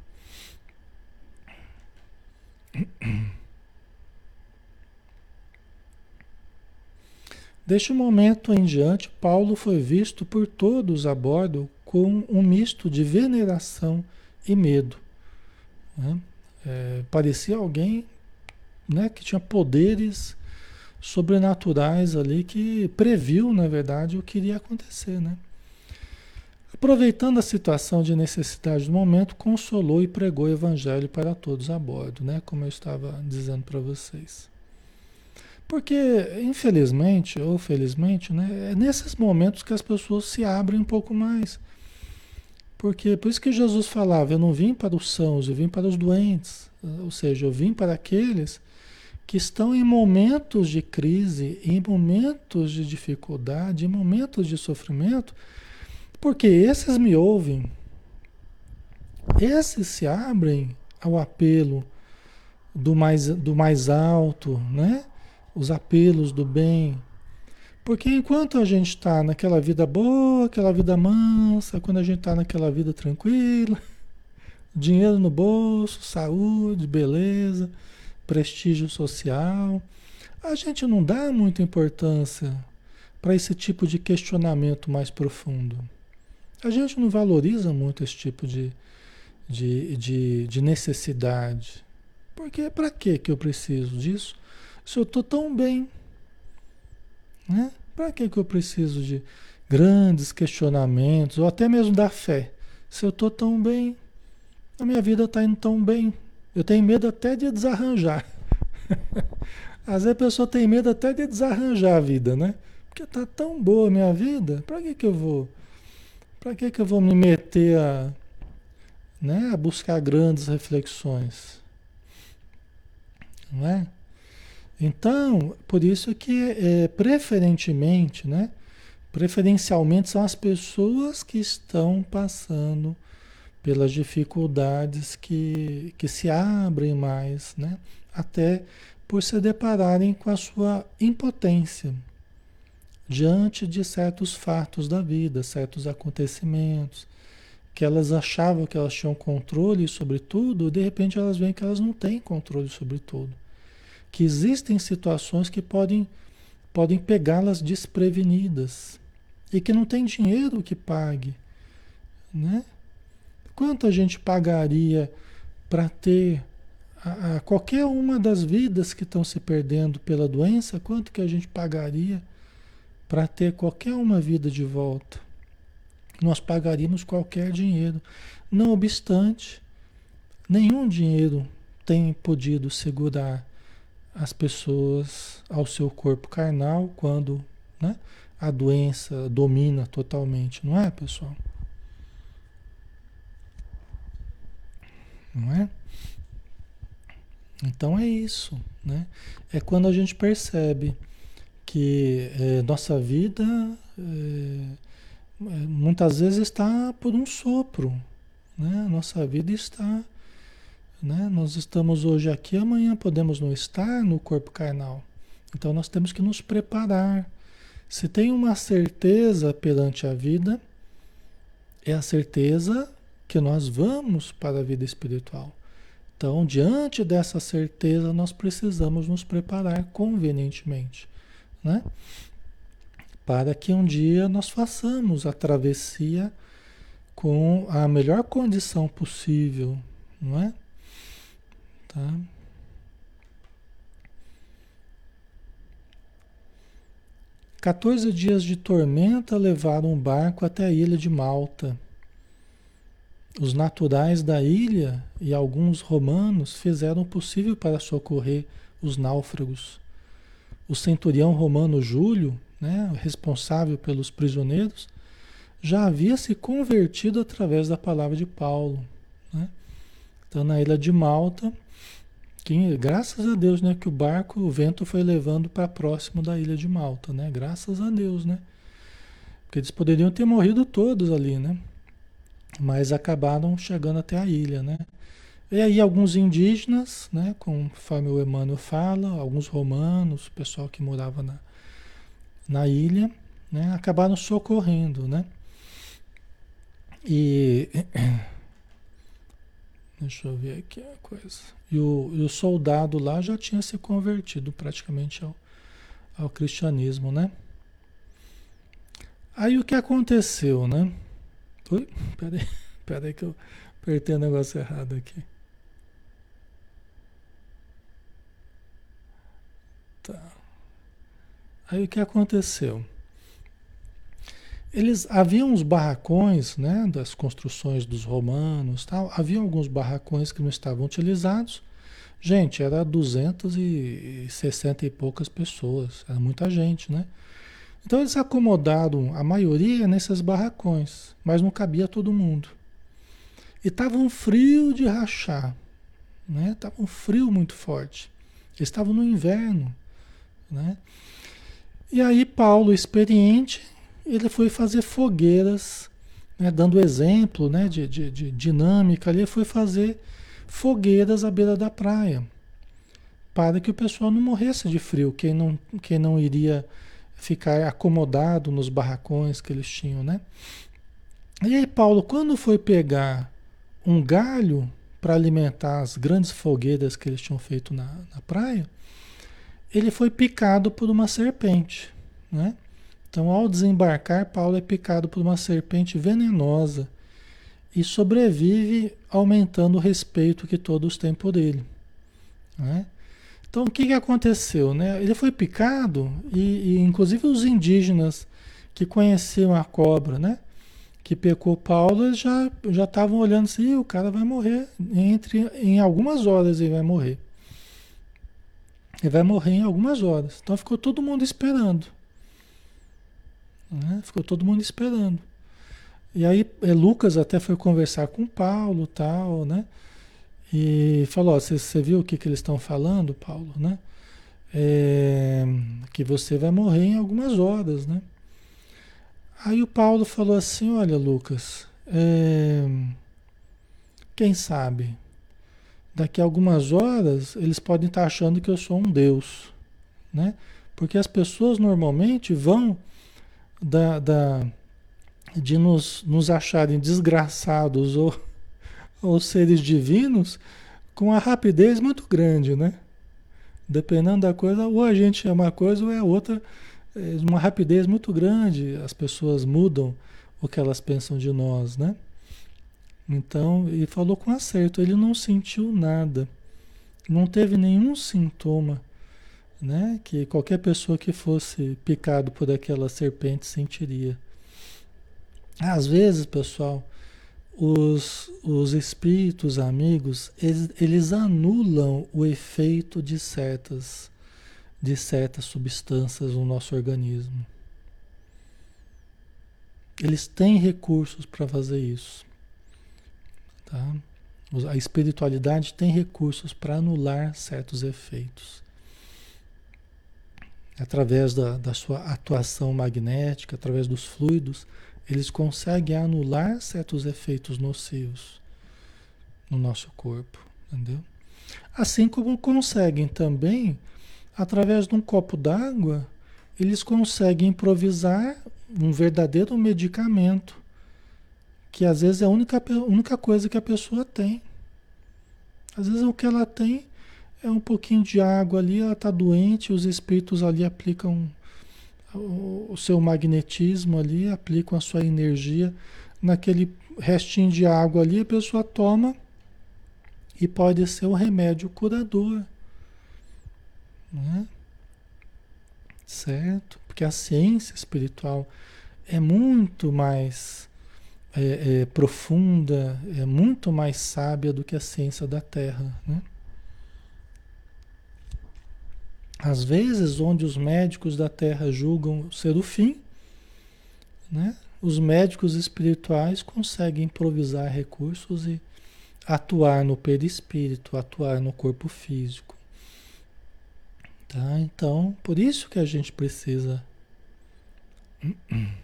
[7.67, 13.03] Deste momento em diante, Paulo foi visto por todos a bordo com um misto de
[13.03, 14.05] veneração
[14.47, 14.97] e medo.
[15.99, 16.19] Né?
[16.65, 18.07] É, parecia alguém
[18.89, 20.37] né, que tinha poderes
[21.01, 25.37] sobrenaturais ali que previu, na verdade, o que iria acontecer, né?
[26.73, 31.79] Aproveitando a situação de necessidade do momento, consolou e pregou o evangelho para todos a
[31.79, 32.41] bordo, né?
[32.47, 34.49] Como eu estava dizendo para vocês.
[35.67, 35.97] Porque,
[36.41, 41.59] infelizmente ou felizmente, né, é nesses momentos que as pessoas se abrem um pouco mais.
[42.81, 45.87] Porque por isso que Jesus falava, eu não vim para os sãos, eu vim para
[45.87, 46.71] os doentes.
[47.03, 48.59] Ou seja, eu vim para aqueles
[49.27, 55.35] que estão em momentos de crise, em momentos de dificuldade, em momentos de sofrimento,
[56.19, 57.71] porque esses me ouvem,
[59.39, 61.85] esses se abrem ao apelo
[62.75, 65.05] do mais, do mais alto, né?
[65.55, 66.97] Os apelos do bem.
[67.85, 72.35] Porque enquanto a gente está naquela vida boa, aquela vida mansa, quando a gente está
[72.35, 73.81] naquela vida tranquila,
[74.75, 77.71] dinheiro no bolso, saúde, beleza,
[78.27, 79.83] prestígio social,
[80.43, 82.55] a gente não dá muita importância
[83.21, 85.77] para esse tipo de questionamento mais profundo.
[86.63, 88.71] A gente não valoriza muito esse tipo de,
[89.49, 91.83] de, de, de necessidade.
[92.37, 94.35] Porque para que eu preciso disso?
[94.85, 95.89] Se eu estou tão bem,
[97.51, 97.71] né?
[97.95, 99.23] Para que que eu preciso de
[99.69, 102.51] grandes questionamentos ou até mesmo da fé?
[102.89, 103.97] Se eu estou tão bem,
[104.79, 106.13] a minha vida está indo tão bem.
[106.55, 108.25] Eu tenho medo até de desarranjar.
[109.87, 112.55] Às vezes a pessoa tem medo até de desarranjar a vida, né?
[112.89, 115.49] Porque está tão boa a minha vida, para que que eu vou
[116.41, 118.11] para que, que eu vou me meter a,
[119.21, 121.61] né, a buscar grandes reflexões?
[123.53, 123.87] Não é?
[124.81, 128.51] Então, por isso que é, preferentemente, né,
[129.13, 132.97] preferencialmente são as pessoas que estão passando
[133.63, 137.79] pelas dificuldades que, que se abrem mais, né,
[138.15, 138.63] até
[139.07, 141.93] por se depararem com a sua impotência,
[143.07, 147.07] diante de certos fatos da vida, certos acontecimentos,
[147.75, 151.81] que elas achavam que elas tinham controle sobre tudo, de repente elas veem que elas
[151.81, 153.40] não têm controle sobre tudo.
[154.11, 156.07] Que existem situações que podem,
[156.73, 158.99] podem pegá-las desprevenidas
[159.53, 161.35] e que não tem dinheiro que pague.
[162.33, 162.65] Né?
[163.55, 165.11] Quanto a gente pagaria
[165.69, 166.43] para ter
[167.03, 170.81] a, a qualquer uma das vidas que estão se perdendo pela doença?
[170.81, 172.23] Quanto que a gente pagaria?
[173.11, 175.19] para ter qualquer uma vida de volta.
[176.23, 178.01] Nós pagaríamos qualquer dinheiro.
[178.49, 179.61] Não obstante,
[180.49, 181.45] nenhum dinheiro
[181.85, 183.45] tem podido segurar
[184.15, 187.45] as pessoas ao seu corpo carnal quando
[187.81, 187.97] né,
[188.41, 191.37] a doença domina totalmente, não é, pessoal?
[195.35, 195.69] Não é?
[197.63, 199.07] Então é isso, né?
[199.53, 200.97] É quando a gente percebe
[201.67, 203.45] que é, nossa vida
[203.99, 204.67] é,
[205.39, 207.93] muitas vezes está por um sopro,
[208.57, 208.87] né?
[208.91, 210.03] Nossa vida está,
[211.03, 211.29] né?
[211.31, 215.03] Nós estamos hoje aqui, amanhã podemos não estar no corpo carnal.
[215.55, 217.29] Então nós temos que nos preparar,
[217.91, 220.61] Se tem uma certeza perante a vida,
[221.85, 222.89] é a certeza
[223.27, 225.53] que nós vamos para a vida espiritual.
[226.17, 231.09] Então, diante dessa certeza, nós precisamos nos preparar convenientemente,
[231.65, 231.83] né?
[233.27, 236.33] Para que um dia nós façamos a travessia
[237.15, 239.77] com a melhor condição possível,
[240.23, 240.55] não é?
[241.93, 242.21] Tá?
[247.61, 251.77] 14 dias de tormenta levaram o barco até a ilha de Malta.
[253.39, 258.47] Os naturais da ilha e alguns romanos fizeram o possível para socorrer
[258.81, 259.79] os náufragos.
[260.67, 264.89] O centurião romano Júlio, né, responsável pelos prisioneiros,
[265.61, 268.83] já havia se convertido através da palavra de Paulo.
[269.33, 269.51] Né?
[270.29, 271.53] Então, na ilha de Malta,
[272.51, 276.37] que, graças a Deus, né, que o barco, o vento foi levando para próximo da
[276.37, 277.31] ilha de Malta, né?
[277.31, 278.41] Graças a Deus, né?
[279.47, 281.57] Porque eles poderiam ter morrido todos ali, né?
[282.59, 284.79] Mas acabaram chegando até a ilha, né?
[285.49, 291.23] E aí alguns indígenas, né, conforme o Emmanuel fala, alguns romanos, o pessoal que morava
[291.23, 291.39] na,
[292.49, 293.09] na ilha,
[293.51, 295.25] né, acabaram socorrendo, né?
[297.05, 297.69] E
[300.01, 301.41] Deixa eu ver aqui a coisa.
[301.71, 305.37] E o, e o soldado lá já tinha se convertido praticamente ao,
[306.17, 307.31] ao cristianismo, né?
[309.37, 310.91] Aí o que aconteceu, né?
[311.71, 311.87] Ui,
[312.17, 312.49] peraí,
[312.87, 313.37] peraí que eu
[313.83, 315.23] apertei o negócio errado aqui.
[320.03, 320.33] Tá.
[321.71, 322.85] Aí o que aconteceu?
[324.73, 329.11] Eles haviam uns barracões, né, das construções dos romanos, tal.
[329.17, 331.61] Havia alguns barracões que não estavam utilizados.
[332.21, 337.05] Gente, era 260 e poucas pessoas, era muita gente, né?
[337.85, 342.49] Então eles acomodaram a maioria nesses barracões, mas não cabia todo mundo.
[343.65, 345.57] E estava um frio de rachar,
[346.29, 346.57] né?
[346.61, 348.11] Tava um frio muito forte.
[348.57, 349.75] Eles estavam no inverno,
[350.51, 350.77] né?
[351.91, 353.63] E aí Paulo, experiente,
[354.15, 355.89] ele foi fazer fogueiras,
[356.39, 359.99] né, dando exemplo né, de, de, de dinâmica ali, foi fazer
[360.47, 362.23] fogueiras à beira da praia,
[363.33, 366.65] para que o pessoal não morresse de frio, quem não, quem não iria
[367.15, 370.21] ficar acomodado nos barracões que eles tinham, né?
[371.43, 373.31] E aí Paulo, quando foi pegar
[373.87, 374.71] um galho
[375.01, 378.67] para alimentar as grandes fogueiras que eles tinham feito na, na praia,
[379.73, 381.91] ele foi picado por uma serpente,
[382.31, 382.55] né?
[383.11, 386.89] Então, ao desembarcar, Paulo é picado por uma serpente venenosa
[387.75, 391.65] e sobrevive aumentando o respeito que todos têm por ele.
[392.57, 392.87] Né?
[393.49, 394.73] Então, o que, que aconteceu?
[394.73, 395.03] Né?
[395.03, 398.29] Ele foi picado e, e, inclusive, os indígenas
[398.73, 400.39] que conheciam a cobra, né?
[401.03, 406.25] que pecou Paulo, já já estavam olhando assim, o cara vai morrer entre em algumas
[406.25, 407.19] horas ele vai morrer.
[409.03, 410.41] Ele vai morrer em algumas horas.
[410.41, 411.87] Então ficou todo mundo esperando.
[413.71, 414.01] Né?
[414.03, 415.19] Ficou todo mundo esperando.
[416.15, 419.65] E aí é, Lucas até foi conversar com Paulo tal, né?
[420.53, 423.79] E falou, você viu o que, que eles estão falando, Paulo, né?
[424.53, 425.45] É,
[425.93, 428.03] que você vai morrer em algumas horas, né?
[429.45, 432.69] Aí o Paulo falou assim, olha Lucas, é,
[434.17, 434.95] quem sabe,
[435.95, 439.53] daqui a algumas horas eles podem estar achando que eu sou um Deus,
[440.13, 440.35] né?
[440.75, 442.77] Porque as pessoas normalmente vão
[443.61, 444.47] da, da,
[445.37, 448.19] de nos, nos acharem desgraçados ou,
[449.03, 450.39] ou seres divinos
[450.95, 452.75] com a rapidez muito grande, né?
[453.69, 456.43] Dependendo da coisa, ou a gente é uma coisa ou é outra,
[456.97, 459.95] é uma rapidez muito grande, as pessoas mudam
[460.43, 461.95] o que elas pensam de nós, né?
[463.09, 466.29] Então, e falou com acerto, ele não sentiu nada,
[467.09, 468.81] não teve nenhum sintoma
[469.61, 470.01] né?
[470.03, 474.19] Que qualquer pessoa que fosse picado por aquela serpente sentiria.
[475.59, 476.83] Às vezes, pessoal,
[477.57, 484.11] os, os espíritos amigos, eles, eles anulam o efeito de certas,
[484.81, 487.45] de certas substâncias no nosso organismo.
[490.03, 492.25] Eles têm recursos para fazer isso.
[493.67, 493.95] Tá?
[494.71, 498.63] A espiritualidade tem recursos para anular certos efeitos
[500.81, 504.67] através da, da sua atuação magnética, através dos fluidos,
[505.09, 508.41] eles conseguem anular certos efeitos nocivos
[509.51, 510.39] no nosso corpo,
[510.73, 511.01] entendeu?
[511.77, 513.79] Assim como conseguem também,
[514.35, 516.07] através de um copo d'água,
[516.59, 518.37] eles conseguem improvisar
[518.81, 520.57] um verdadeiro medicamento,
[521.71, 524.41] que às vezes é a única, única coisa que a pessoa tem.
[525.77, 526.87] Às vezes o que ela tem
[527.43, 531.31] é um pouquinho de água ali, ela está doente, os espíritos ali aplicam
[532.15, 535.73] o, seu magnetismo ali, aplicam a sua energia
[536.21, 539.15] naquele restinho de água ali, a pessoa toma
[540.41, 542.43] e pode ser o remédio curador.
[544.13, 544.47] Né?
[546.07, 546.79] Certo?
[546.87, 548.47] Porque a ciência espiritual
[549.07, 550.69] é muito mais
[551.35, 555.95] é, é, profunda, é muito mais sábia do que a ciência da Terra.
[556.07, 556.21] Né?
[559.43, 563.01] Às vezes, onde os médicos da Terra julgam ser o fim,
[564.31, 564.57] né?
[564.83, 568.61] os médicos espirituais conseguem improvisar recursos e
[569.27, 572.57] atuar no perispírito, atuar no corpo físico.
[574.29, 574.61] Tá?
[574.61, 576.83] Então, por isso que a gente precisa.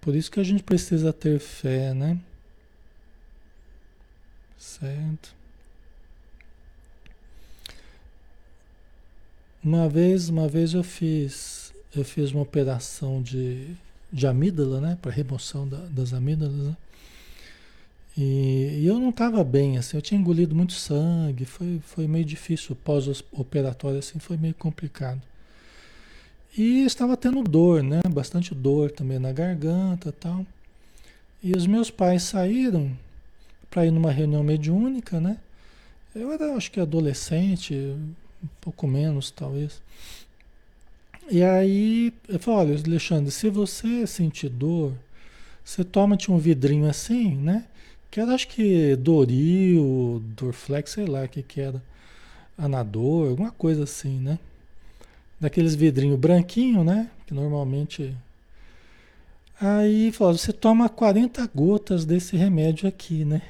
[0.00, 2.18] Por isso que a gente precisa ter fé, né?
[4.56, 5.34] Certo?
[9.62, 13.76] Uma vez, uma vez eu fiz, eu fiz uma operação de,
[14.10, 14.98] de amígdala, né?
[15.02, 16.76] Para remoção da, das amígdalas, né?
[18.16, 22.24] E, e, eu não estava bem, assim, eu tinha engolido muito sangue, foi, foi meio
[22.24, 25.22] difícil, pós-operatório, assim, foi meio complicado.
[26.56, 28.00] E estava tendo dor, né?
[28.10, 30.44] Bastante dor também na garganta tal.
[31.42, 32.90] E os meus pais saíram
[33.70, 35.38] para ir numa reunião mediúnica, né?
[36.14, 37.94] Eu era, acho que adolescente,
[38.42, 39.80] um pouco menos talvez.
[41.30, 44.92] E aí eu falei, olha, Alexandre, se você sentir dor,
[45.64, 47.66] você toma-te um vidrinho assim, né?
[48.10, 51.80] Que era acho que Doril, Dorflex, sei lá o que que era.
[52.58, 54.38] Anador, alguma coisa assim, né?
[55.38, 57.08] Daqueles vidrinhos branquinho, né?
[57.26, 58.14] Que normalmente.
[59.60, 63.42] Aí falou, você toma 40 gotas desse remédio aqui, né?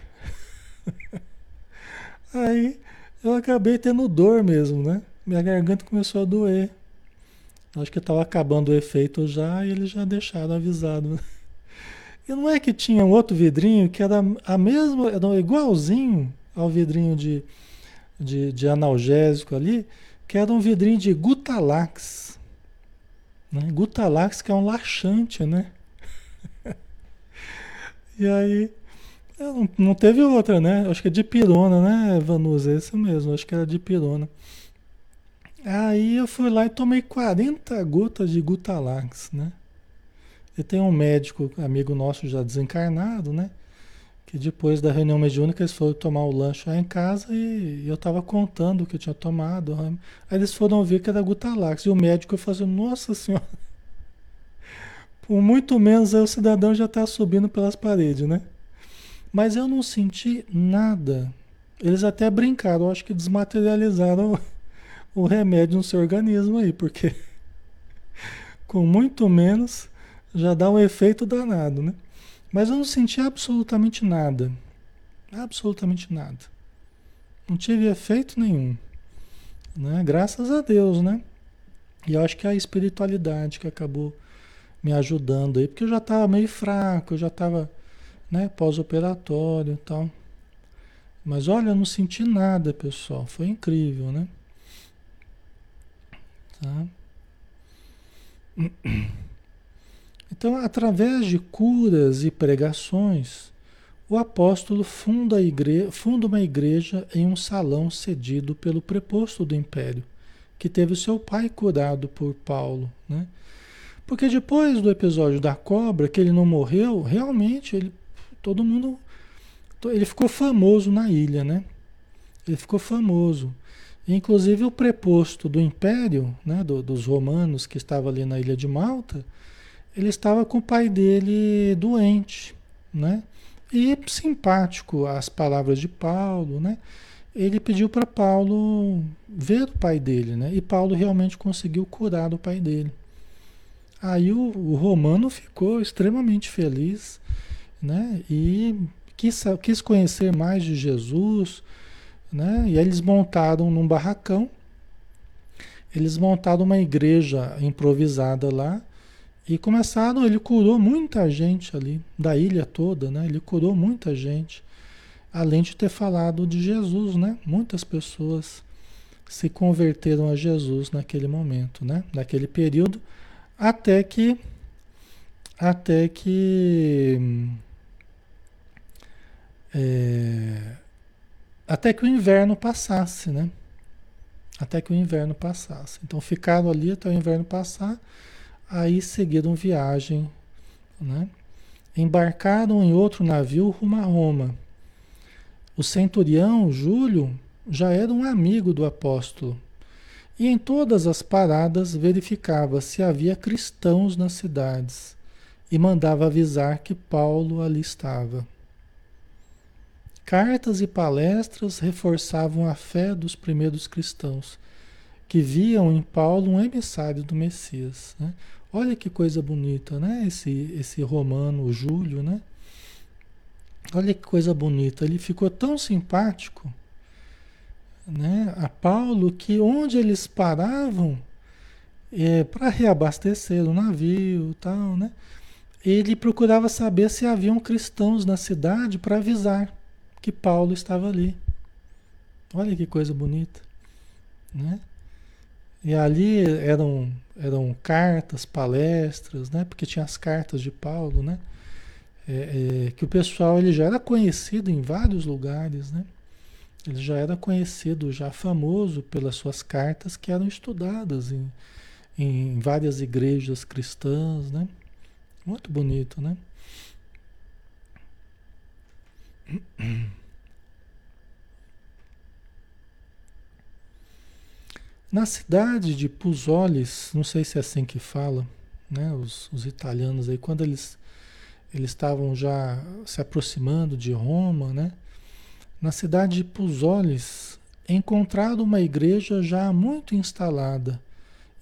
[2.35, 2.79] Aí
[3.22, 5.02] eu acabei tendo dor mesmo, né?
[5.26, 6.70] Minha garganta começou a doer.
[7.76, 11.18] Acho que estava acabando o efeito já e eles já deixaram avisado.
[12.28, 16.68] E não é que tinha um outro vidrinho que era a mesma, era igualzinho ao
[16.70, 17.42] vidrinho de,
[18.20, 19.84] de, de analgésico ali,
[20.28, 22.38] que era um vidrinho de Gutalax.
[23.51, 23.68] Né?
[23.72, 25.72] Gutalax que é um laxante, né?
[28.16, 28.70] e aí
[29.41, 30.86] não, não teve outra, né?
[30.88, 32.72] Acho que é de pirona, né, Vanusa?
[32.72, 34.28] É isso mesmo, acho que era de pirona.
[35.64, 39.53] Aí eu fui lá e tomei 40 gotas de Gutalax, né?
[40.57, 43.51] E tem um médico, amigo nosso já desencarnado, né?
[44.26, 47.95] Que depois da reunião mediúnica eles foram tomar o lanche lá em casa e eu
[47.95, 49.74] estava contando o que eu tinha tomado.
[50.30, 51.82] Aí eles foram ver que era Gutalax.
[51.84, 53.45] E o médico falou nossa senhora,
[55.26, 58.43] por muito menos aí o cidadão já está subindo pelas paredes, né?
[59.33, 61.33] Mas eu não senti nada.
[61.81, 64.39] Eles até brincaram, acho que desmaterializaram o,
[65.22, 67.14] o remédio no seu organismo aí, porque
[68.66, 69.89] com muito menos
[70.35, 71.95] já dá um efeito danado, né?
[72.53, 74.51] Mas eu não senti absolutamente nada.
[75.33, 76.39] Absolutamente nada.
[77.49, 78.76] Não tive efeito nenhum.
[79.76, 80.03] Né?
[80.05, 81.22] Graças a Deus, né?
[82.07, 84.14] E eu acho que é a espiritualidade que acabou
[84.83, 87.70] me ajudando aí, porque eu já estava meio fraco, eu já estava
[88.31, 90.11] né, pós-operatório e tal.
[91.24, 93.26] Mas olha, eu não senti nada, pessoal.
[93.26, 94.28] Foi incrível, né?
[96.61, 96.87] Tá?
[100.33, 103.51] Então, através de curas e pregações,
[104.09, 105.37] o apóstolo funda,
[105.91, 110.05] funda uma igreja em um salão cedido pelo preposto do império,
[110.57, 113.26] que teve seu pai curado por Paulo, né?
[114.07, 117.93] Porque depois do episódio da cobra, que ele não morreu, realmente ele
[118.43, 118.99] todo mundo.
[119.84, 121.64] Ele ficou famoso na ilha, né?
[122.47, 123.55] Ele ficou famoso.
[124.07, 128.66] Inclusive o preposto do império, né, do, dos romanos que estava ali na ilha de
[128.66, 129.24] Malta,
[129.97, 132.55] ele estava com o pai dele doente,
[132.93, 133.22] né?
[133.72, 136.78] E simpático às palavras de Paulo, né?
[137.34, 140.51] Ele pediu para Paulo ver o pai dele, né?
[140.53, 142.91] E Paulo realmente conseguiu curar o pai dele.
[144.03, 147.20] Aí o, o romano ficou extremamente feliz
[147.83, 148.22] né?
[148.28, 148.74] E
[149.16, 151.62] quis, quis conhecer mais de Jesus,
[152.33, 152.64] né?
[152.66, 154.49] E aí eles montaram num barracão,
[155.95, 158.81] eles montaram uma igreja improvisada lá
[159.49, 163.26] e começaram, ele curou muita gente ali, da ilha toda, né?
[163.26, 164.62] Ele curou muita gente,
[165.33, 167.37] além de ter falado de Jesus, né?
[167.45, 168.62] Muitas pessoas
[169.28, 172.05] se converteram a Jesus naquele momento, né?
[172.12, 173.01] Naquele período,
[173.59, 174.39] até que
[175.59, 177.49] até que
[179.74, 180.76] é,
[181.66, 183.48] até que o inverno passasse, né?
[184.58, 185.98] Até que o inverno passasse.
[186.04, 187.98] Então ficaram ali até o inverno passar,
[188.68, 190.28] aí seguiram viagem,
[191.00, 191.28] né?
[191.96, 194.54] Embarcaram em outro navio rumo a Roma.
[195.76, 197.34] O centurião Júlio
[197.68, 199.56] já era um amigo do apóstolo
[200.38, 205.14] e em todas as paradas verificava se havia cristãos nas cidades
[205.70, 208.46] e mandava avisar que Paulo ali estava.
[210.31, 214.61] Cartas e palestras reforçavam a fé dos primeiros cristãos,
[215.26, 218.14] que viam em Paulo um emissário do Messias.
[218.16, 218.33] Né?
[218.72, 220.22] Olha que coisa bonita, né?
[220.28, 222.41] Esse, esse romano, Júlio, né?
[223.93, 225.05] Olha que coisa bonita.
[225.05, 226.72] Ele ficou tão simpático
[228.07, 231.18] né, a Paulo que onde eles paravam
[232.12, 235.11] é, para reabastecer o navio tal, né?
[235.85, 239.80] Ele procurava saber se haviam cristãos na cidade para avisar
[240.20, 241.36] que Paulo estava ali.
[242.52, 243.60] Olha que coisa bonita,
[244.54, 244.80] né?
[245.82, 249.64] E ali eram, eram cartas, palestras, né?
[249.64, 251.38] Porque tinha as cartas de Paulo, né?
[252.28, 256.04] É, é, que o pessoal ele já era conhecido em vários lugares, né?
[256.86, 261.50] Ele já era conhecido, já famoso pelas suas cartas que eram estudadas em,
[262.18, 264.68] em várias igrejas cristãs, né?
[265.46, 266.36] Muito bonito, né?
[275.11, 278.46] Na cidade de Puzoles, não sei se é assim que fala,
[278.88, 279.12] né?
[279.12, 280.96] Os, os italianos aí, quando eles
[281.72, 284.92] eles estavam já se aproximando de Roma, né?
[285.80, 291.01] Na cidade de Puzoles, encontraram uma igreja já muito instalada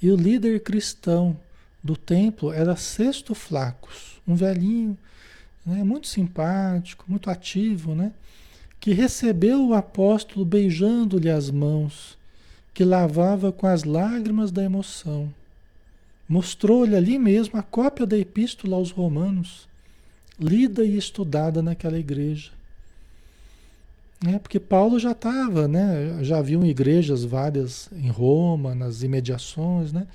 [0.01, 1.39] e o líder cristão
[1.83, 4.97] do templo era Sexto Flacos, um velhinho,
[5.65, 5.83] né?
[5.85, 8.13] Muito simpático, muito ativo, né?
[8.81, 12.17] Que recebeu o apóstolo beijando-lhe as mãos
[12.73, 15.33] que lavava com as lágrimas da emoção.
[16.29, 19.69] Mostrou-lhe ali mesmo a cópia da epístola aos Romanos,
[20.39, 22.53] lida e estudada naquela igreja.
[24.27, 26.19] É, porque Paulo já estava, né?
[26.23, 30.07] Já haviam igrejas várias em Roma, nas imediações, né?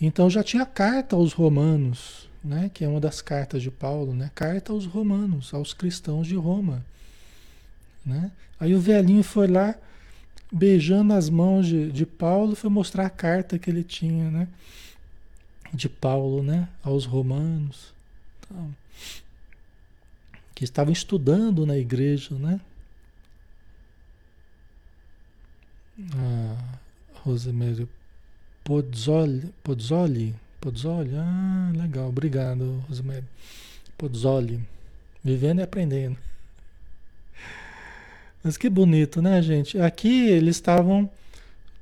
[0.00, 2.70] Então já tinha carta aos romanos, né?
[2.72, 4.30] Que é uma das cartas de Paulo, né?
[4.34, 6.84] Carta aos romanos, aos cristãos de Roma,
[8.04, 8.30] né?
[8.58, 9.74] Aí o velhinho foi lá,
[10.50, 14.48] beijando as mãos de, de Paulo, foi mostrar a carta que ele tinha, né?
[15.74, 16.68] De Paulo, né?
[16.82, 17.92] Aos romanos.
[18.40, 18.74] Então,
[20.54, 22.60] que estavam estudando na igreja, né?
[26.14, 26.78] Ah,
[27.22, 27.88] Rosemary
[28.64, 33.24] Pozzoli, Pozzoli, Pozzoli, ah, legal, obrigado, Rosemary.
[33.96, 34.60] Pozzoli,
[35.22, 36.16] vivendo e aprendendo.
[38.42, 39.78] Mas que bonito, né, gente?
[39.78, 41.10] Aqui eles estavam,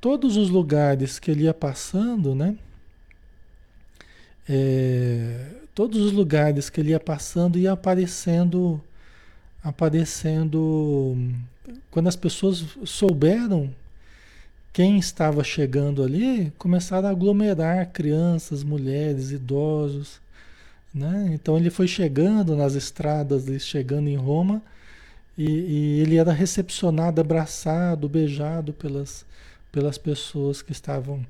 [0.01, 2.57] todos os lugares que ele ia passando, né?
[4.47, 8.81] É, todos os lugares que ele ia passando ia aparecendo,
[9.63, 11.17] aparecendo,
[11.91, 13.73] quando as pessoas souberam
[14.75, 20.19] quem estava chegando ali, começaram a aglomerar crianças, mulheres, idosos,
[20.93, 21.29] né?
[21.33, 24.61] Então ele foi chegando nas estradas, chegando em Roma,
[25.37, 29.25] e, e, ele era recepcionado, abraçado, beijado pelas,
[29.71, 31.25] pelas pessoas que estavam,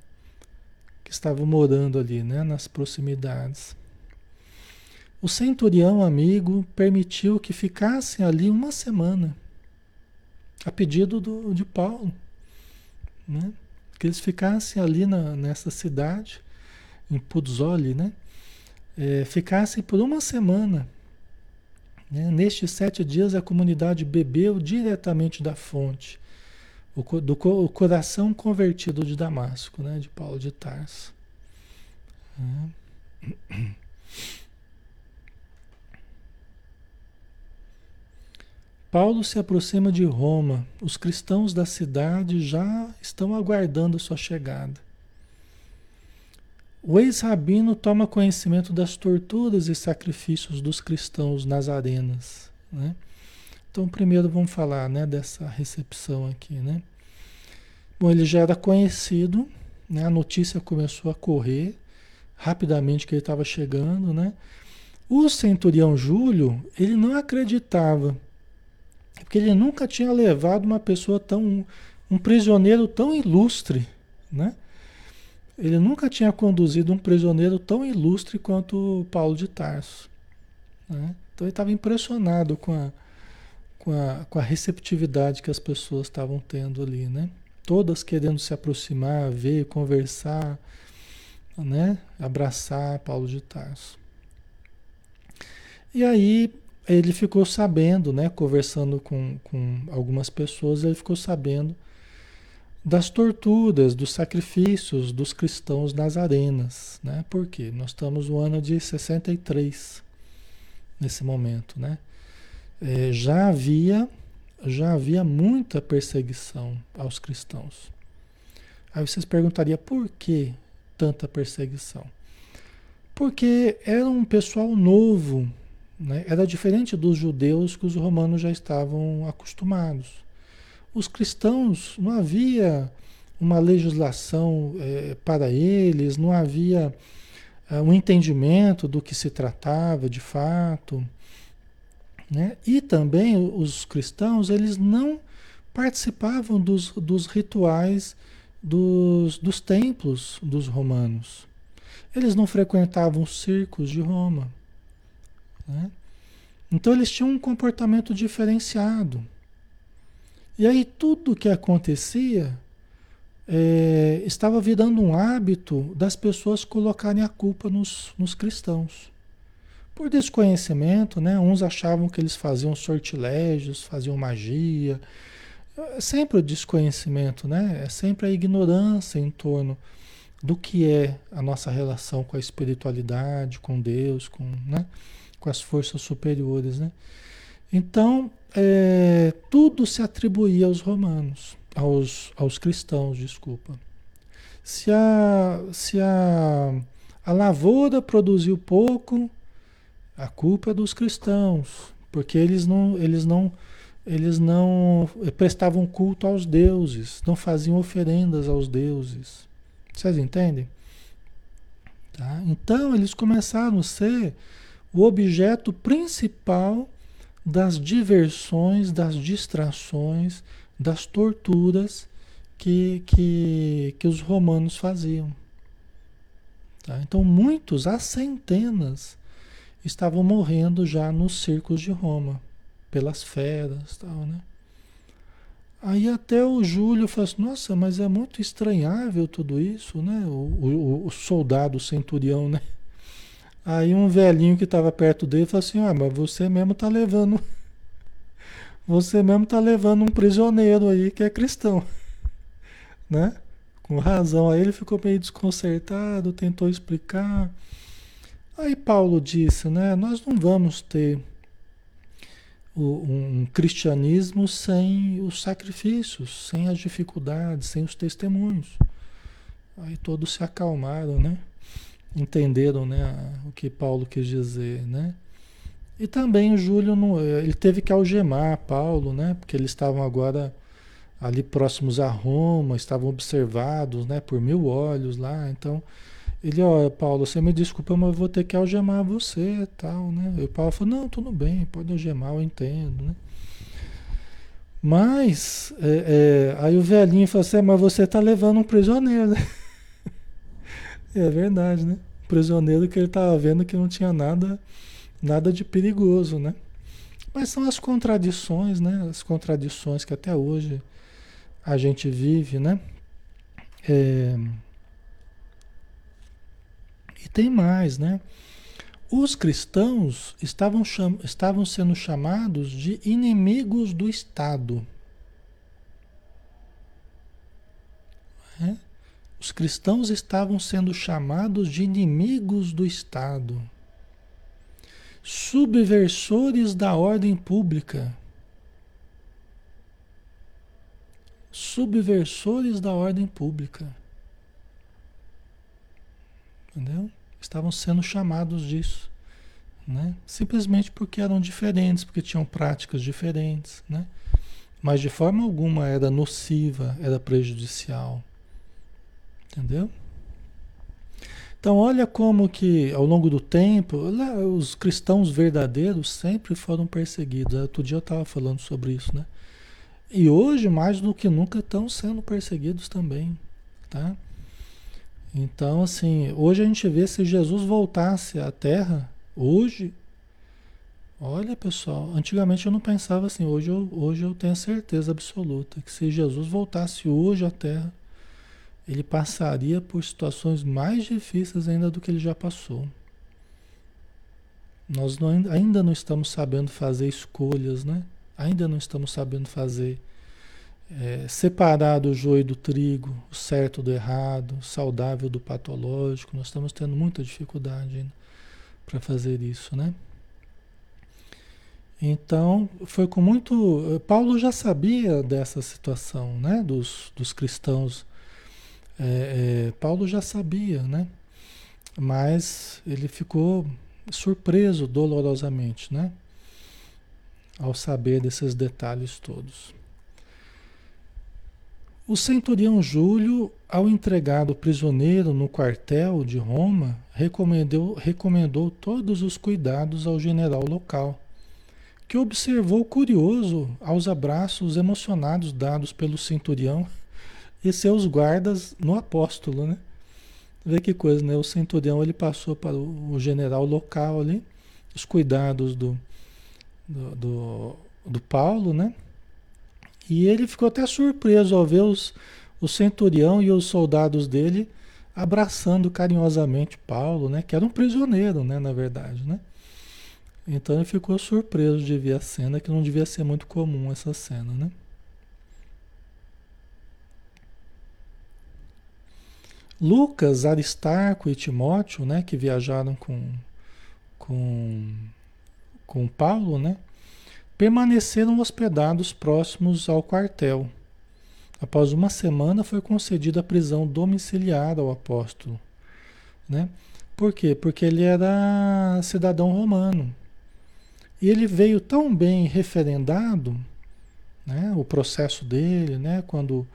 [1.03, 3.75] que estavam morando ali, né, nas proximidades.
[5.21, 9.37] O centurião amigo permitiu que ficassem ali uma semana,
[10.65, 12.11] a pedido do, de Paulo,
[13.27, 13.51] né?
[13.97, 16.41] que eles ficassem ali na, nessa cidade,
[17.09, 18.11] em Puzzoli, né?
[18.97, 20.87] É, ficassem por uma semana
[22.09, 22.29] né?
[22.29, 26.19] Nestes sete dias, a comunidade bebeu diretamente da fonte,
[26.95, 29.99] o, do o coração convertido de Damasco, né?
[29.99, 31.13] de Paulo de Tarso.
[38.95, 40.65] Paulo se aproxima de Roma.
[40.81, 44.79] Os cristãos da cidade já estão aguardando sua chegada.
[46.81, 52.49] O ex-rabino toma conhecimento das torturas e sacrifícios dos cristãos nas arenas.
[52.71, 52.95] Né?
[53.69, 56.53] Então, primeiro vamos falar né, dessa recepção aqui.
[56.53, 56.81] Né?
[57.99, 59.45] Bom, ele já era conhecido,
[59.89, 60.05] né?
[60.05, 61.77] a notícia começou a correr
[62.37, 64.13] rapidamente que ele estava chegando.
[64.13, 64.31] Né?
[65.09, 68.15] O centurião Júlio, ele não acreditava,
[69.19, 71.65] porque ele nunca tinha levado uma pessoa tão
[72.09, 73.87] um prisioneiro tão ilustre,
[74.31, 74.55] né?
[75.57, 80.09] Ele nunca tinha conduzido um prisioneiro tão ilustre quanto Paulo de Tarso.
[80.89, 81.15] Né?
[81.33, 82.91] Então ele estava impressionado com a,
[83.79, 87.29] com, a, com a receptividade que as pessoas estavam tendo ali, né?
[87.65, 90.59] Todas querendo se aproximar, ver, conversar,
[91.57, 91.97] né?
[92.19, 93.97] Abraçar Paulo de Tarso.
[95.93, 96.53] E aí
[96.87, 98.29] ele ficou sabendo, né?
[98.29, 101.75] Conversando com, com algumas pessoas, ele ficou sabendo
[102.83, 107.25] das torturas, dos sacrifícios dos cristãos nas arenas, né?
[107.29, 107.71] Por quê?
[107.73, 110.03] Nós estamos no ano de 63
[110.99, 111.97] nesse momento, né?
[112.81, 114.07] É, já havia
[114.65, 117.91] já havia muita perseguição aos cristãos.
[118.93, 120.53] Aí vocês perguntariam por que
[120.97, 122.03] tanta perseguição?
[123.13, 125.47] Porque era um pessoal novo,
[125.99, 126.25] né?
[126.27, 130.25] era diferente dos judeus que os romanos já estavam acostumados
[130.95, 132.89] os cristãos não havia
[133.39, 136.95] uma legislação é, para eles, não havia
[137.69, 141.05] é, um entendimento do que se tratava de fato.
[142.31, 142.55] Né?
[142.65, 145.19] E também os cristãos, eles não
[145.73, 148.15] participavam dos, dos rituais
[148.63, 151.45] dos, dos templos dos romanos.
[152.15, 154.47] Eles não frequentavam os circos de Roma.
[155.67, 155.91] Né?
[156.71, 159.23] Então eles tinham um comportamento diferenciado.
[160.57, 162.57] E aí tudo que acontecia
[163.47, 169.11] é, estava virando um hábito das pessoas colocarem a culpa nos, nos cristãos.
[169.93, 171.39] Por desconhecimento, né?
[171.39, 174.99] Uns achavam que eles faziam sortilégios, faziam magia.
[175.77, 177.81] É sempre o desconhecimento, né?
[177.85, 179.77] É sempre a ignorância em torno
[180.43, 184.85] do que é a nossa relação com a espiritualidade, com Deus, com, né?
[185.45, 186.91] Com as forças superiores, né?
[187.71, 193.79] Então, é, tudo se atribuía aos romanos, aos, aos cristãos, desculpa.
[194.63, 196.73] Se a, se a,
[197.23, 199.29] a lavoura produziu pouco,
[200.17, 203.51] a culpa é dos cristãos, porque eles não, eles não,
[204.03, 209.47] eles não prestavam culto aos deuses, não faziam oferendas aos deuses.
[209.93, 210.67] Vocês entendem?
[212.13, 212.41] Tá?
[212.47, 214.33] Então eles começaram a ser
[214.95, 216.87] o objeto principal
[217.45, 220.41] das diversões, das distrações,
[220.79, 222.07] das torturas
[222.57, 225.31] que, que, que os romanos faziam.
[226.83, 226.99] Tá?
[227.01, 229.17] Então, muitos, há centenas,
[229.83, 232.41] estavam morrendo já nos circos de Roma,
[232.89, 234.39] pelas feras tal, né?
[235.81, 240.25] Aí até o Júlio falou assim, nossa, mas é muito estranhável tudo isso, né?
[240.25, 242.61] O, o, o soldado, centurião, né?
[243.65, 247.41] Aí um velhinho que estava perto dele falou assim: Ah, mas você mesmo está levando.
[248.87, 251.83] Você mesmo está levando um prisioneiro aí que é cristão.
[253.09, 253.35] Né?
[253.83, 254.49] Com razão.
[254.49, 257.51] Aí ele ficou meio desconcertado, tentou explicar.
[258.57, 259.95] Aí Paulo disse, né?
[259.95, 261.19] Nós não vamos ter
[262.75, 268.77] um cristianismo sem os sacrifícios, sem as dificuldades, sem os testemunhos.
[269.77, 271.37] Aí todos se acalmaram, né?
[272.15, 275.13] Entenderam né, o que Paulo quis dizer, né?
[275.99, 279.35] E também o Júlio não, ele teve que algemar Paulo, né?
[279.39, 280.53] Porque eles estavam agora
[281.21, 284.19] ali próximos a Roma, estavam observados, né?
[284.19, 285.49] Por mil olhos lá.
[285.49, 285.81] Então
[286.43, 290.33] ele, ó, Paulo, você me desculpa, mas eu vou ter que algemar você, tal, né?
[290.37, 293.15] E o Paulo falou, não, tudo bem, pode algemar, eu entendo, né?
[294.81, 299.29] Mas é, é, aí o velhinho falou assim, é, mas você está levando um prisioneiro,
[299.29, 299.47] né?
[301.15, 301.97] É verdade, né?
[302.27, 304.59] Prisioneiro que ele estava vendo que não tinha nada,
[305.21, 306.53] nada de perigoso, né?
[307.33, 309.07] Mas são as contradições, né?
[309.09, 310.81] As contradições que até hoje
[311.65, 312.79] a gente vive, né?
[313.87, 314.37] É...
[317.23, 318.19] E tem mais, né?
[319.09, 321.17] Os cristãos estavam, cham...
[321.23, 324.85] estavam sendo chamados de inimigos do Estado.
[328.61, 328.84] É?
[329.45, 333.61] Os cristãos estavam sendo chamados de inimigos do Estado,
[335.21, 338.11] subversores da ordem pública.
[341.51, 343.87] Subversores da ordem pública.
[346.75, 347.11] Entendeu?
[347.39, 349.11] Estavam sendo chamados disso.
[349.87, 350.15] Né?
[350.25, 354.07] Simplesmente porque eram diferentes, porque tinham práticas diferentes, né?
[354.81, 358.23] Mas de forma alguma era nociva, era prejudicial.
[359.55, 359.89] Entendeu?
[361.59, 367.55] Então olha como que ao longo do tempo os cristãos verdadeiros sempre foram perseguidos.
[367.55, 369.25] Outro dia eu estava falando sobre isso, né?
[370.11, 373.37] E hoje, mais do que nunca, estão sendo perseguidos também,
[373.89, 374.15] tá?
[375.33, 379.91] Então, assim, hoje a gente vê se Jesus voltasse à Terra, hoje,
[381.19, 385.91] olha pessoal, antigamente eu não pensava assim, hoje eu, hoje eu tenho certeza absoluta que
[385.91, 387.91] se Jesus voltasse hoje à Terra,
[388.87, 392.87] ele passaria por situações mais difíceis ainda do que ele já passou.
[394.87, 398.03] Nós não, ainda não estamos sabendo fazer escolhas, né?
[398.37, 399.99] Ainda não estamos sabendo fazer
[400.91, 406.37] é, separar do joio do trigo, o certo do errado, o saudável do patológico.
[406.37, 408.05] Nós estamos tendo muita dificuldade
[408.85, 409.93] para fazer isso, né?
[411.99, 414.01] Então, foi com muito.
[414.05, 416.61] Paulo já sabia dessa situação, né?
[416.61, 418.05] Dos, dos cristãos.
[418.99, 421.07] É, é, Paulo já sabia, né?
[421.97, 423.65] Mas ele ficou
[424.11, 426.11] surpreso dolorosamente, né?
[427.59, 429.73] Ao saber desses detalhes todos.
[432.07, 439.37] O centurião Júlio, ao entregar o prisioneiro no quartel de Roma, recomendou, recomendou todos os
[439.37, 441.19] cuidados ao general local,
[442.07, 446.85] que observou curioso aos abraços emocionados dados pelo centurião
[447.69, 449.77] e seus guardas no apóstolo, né?
[450.65, 451.35] Vê que coisa, né?
[451.35, 454.41] O centurião ele passou para o, general local ali,
[454.95, 455.97] os cuidados do,
[456.87, 458.93] do, do, do Paulo, né?
[460.09, 462.13] E ele ficou até surpreso ao ver os,
[462.61, 464.69] o centurião e os soldados dele
[465.15, 467.41] abraçando carinhosamente Paulo, né?
[467.41, 468.59] Que era um prisioneiro, né?
[468.59, 469.39] Na verdade, né?
[470.47, 474.13] Então ele ficou surpreso de ver a cena, que não devia ser muito comum essa
[474.13, 474.69] cena, né?
[479.85, 483.21] Lucas, Aristarco e Timóteo, né, que viajaram com,
[484.17, 484.91] com,
[485.85, 486.75] com Paulo, né,
[487.55, 490.67] permaneceram hospedados próximos ao quartel.
[491.61, 495.59] Após uma semana foi concedida a prisão domiciliar ao apóstolo.
[496.49, 496.67] Né?
[497.15, 497.53] Por quê?
[497.53, 500.13] Porque ele era cidadão romano.
[501.21, 503.55] E ele veio tão bem referendado,
[504.45, 506.67] né, o processo dele, né, quando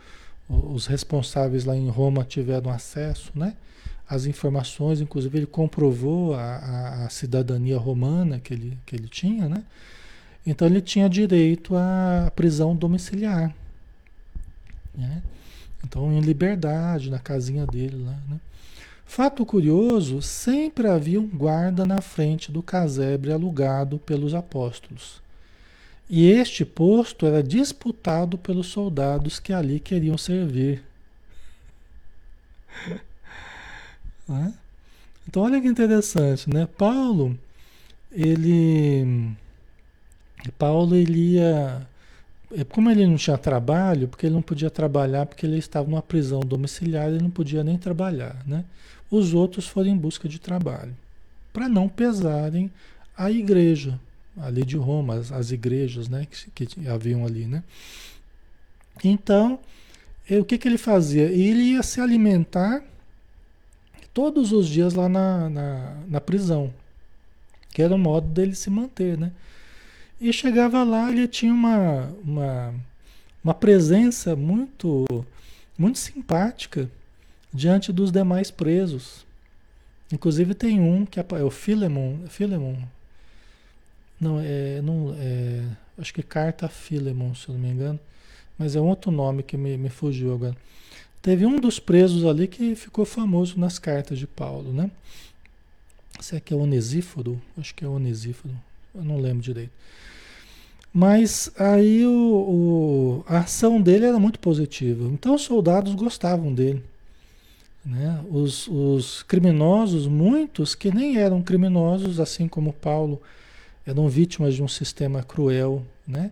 [0.50, 3.54] os responsáveis lá em Roma tiveram acesso né,
[4.08, 9.48] às informações, inclusive ele comprovou a, a, a cidadania romana que ele, que ele tinha,
[9.48, 9.62] né?
[10.44, 13.54] Então ele tinha direito à prisão domiciliar.
[14.94, 15.22] Né?
[15.84, 18.18] Então, em liberdade, na casinha dele lá.
[18.28, 18.40] Né?
[19.04, 25.20] Fato curioso: sempre havia um guarda na frente do casebre alugado pelos apóstolos.
[26.12, 30.82] E este posto era disputado pelos soldados que ali queriam servir.
[34.28, 34.54] Né?
[35.26, 36.64] Então, olha que interessante, né?
[36.78, 37.36] Paulo,
[38.12, 39.34] ele
[40.56, 41.84] Paulo ele ia.
[42.56, 46.00] É, como ele não tinha trabalho, porque ele não podia trabalhar, porque ele estava numa
[46.00, 48.64] prisão domiciliar, ele não podia nem trabalhar, né?
[49.10, 50.96] Os outros foram em busca de trabalho,
[51.52, 52.70] para não pesarem
[53.16, 53.98] a igreja
[54.38, 57.62] ali de Roma, as, as igrejas, né, que, que, haviam ali, né?
[59.02, 59.58] Então,
[60.30, 61.24] o que, que ele fazia?
[61.24, 62.82] Ele ia se alimentar
[64.12, 66.72] todos os dias lá na, na, na prisão,
[67.70, 69.32] que era o modo dele se manter, né?
[70.20, 72.74] E chegava lá, ele tinha uma, uma,
[73.42, 75.06] uma presença muito,
[75.78, 76.90] muito simpática
[77.52, 79.24] diante dos demais presos.
[80.12, 82.76] Inclusive tem um que é, é o Filemon, Filemon.
[84.20, 85.62] Não, é, não, é,
[85.98, 87.98] acho que carta a Filemon, se eu não me engano.
[88.58, 90.54] Mas é um outro nome que me, me fugiu agora.
[91.22, 94.90] Teve um dos presos ali que ficou famoso nas cartas de Paulo, né?
[96.20, 97.40] Será que é Onesíforo?
[97.56, 98.54] Acho que é Onesíforo.
[98.94, 99.72] Eu não lembro direito.
[100.92, 105.04] Mas aí o, o, a ação dele era muito positiva.
[105.04, 106.82] Então os soldados gostavam dele.
[107.84, 108.22] Né?
[108.30, 113.22] Os, os criminosos, muitos que nem eram criminosos, assim como Paulo,
[113.90, 116.30] eram vítimas de um sistema cruel, né?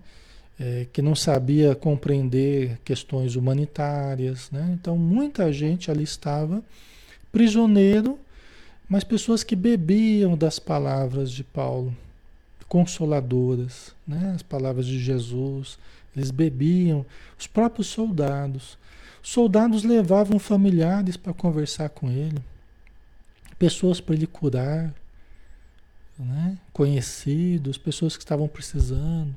[0.60, 4.50] É, que não sabia compreender questões humanitárias.
[4.50, 4.76] Né?
[4.80, 6.62] Então muita gente ali estava
[7.30, 8.18] prisioneiro,
[8.88, 11.96] mas pessoas que bebiam das palavras de Paulo,
[12.68, 14.32] consoladoras, né?
[14.34, 15.78] as palavras de Jesus.
[16.16, 17.06] Eles bebiam,
[17.38, 18.76] os próprios soldados.
[19.22, 22.38] Os soldados levavam familiares para conversar com ele,
[23.58, 24.92] pessoas para ele curar,
[26.18, 26.58] né?
[26.72, 29.34] conhecidos, pessoas que estavam precisando.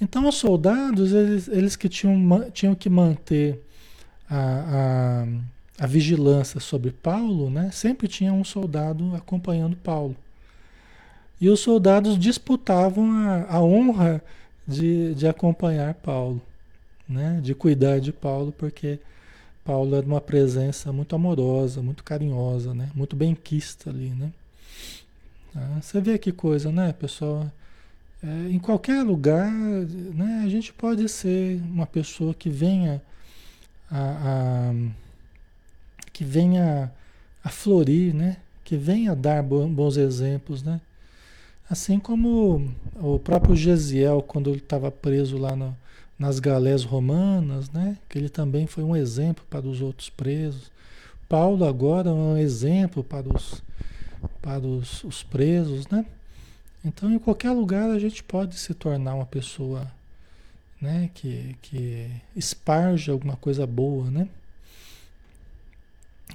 [0.00, 3.62] Então, os soldados, eles, eles que tinham, tinham que manter
[4.28, 5.24] a,
[5.78, 7.70] a, a vigilância sobre Paulo, né?
[7.72, 10.16] sempre tinha um soldado acompanhando Paulo.
[11.40, 14.22] E os soldados disputavam a, a honra
[14.66, 16.40] de, de acompanhar Paulo.
[17.08, 18.98] né, de cuidar de Paulo, porque
[19.64, 24.32] Paulo era uma presença muito amorosa, muito carinhosa, né, muito benquista ali, né.
[25.56, 25.80] Tá?
[25.80, 27.50] Você vê que coisa, né, pessoal?
[28.22, 33.00] É, em qualquer lugar, né, a gente pode ser uma pessoa que venha
[33.90, 34.74] a, a
[36.12, 36.92] que venha
[37.44, 38.38] a florir, né?
[38.64, 40.80] Que venha dar bons exemplos, né?
[41.68, 45.76] Assim como o próprio Gesiel, quando ele estava preso lá no,
[46.18, 47.98] nas galés romanas, né?
[48.08, 50.70] Que ele também foi um exemplo para os outros presos.
[51.28, 53.62] Paulo agora é um exemplo para os,
[54.40, 56.04] para os, os presos, né?
[56.84, 59.90] Então, em qualquer lugar a gente pode se tornar uma pessoa,
[60.80, 61.10] né?
[61.14, 64.28] Que, que esparge alguma coisa boa, né?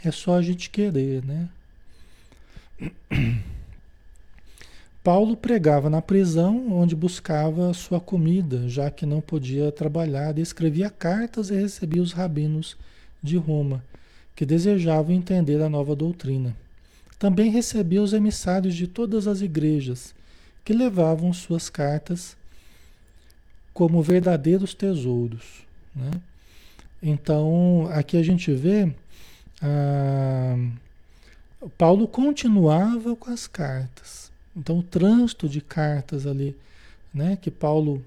[0.03, 1.49] É só a gente querer, né?
[5.03, 10.89] Paulo pregava na prisão, onde buscava sua comida, já que não podia trabalhar, e escrevia
[10.89, 12.77] cartas e recebia os rabinos
[13.21, 13.83] de Roma,
[14.35, 16.55] que desejavam entender a nova doutrina.
[17.21, 20.11] Também recebia os emissários de todas as igrejas,
[20.65, 22.35] que levavam suas cartas
[23.75, 25.63] como verdadeiros tesouros.
[25.95, 26.09] Né?
[26.99, 28.91] Então, aqui a gente vê
[29.61, 30.57] ah,
[31.77, 34.31] Paulo continuava com as cartas.
[34.57, 36.57] Então, o trânsito de cartas ali,
[37.13, 38.03] né, que Paulo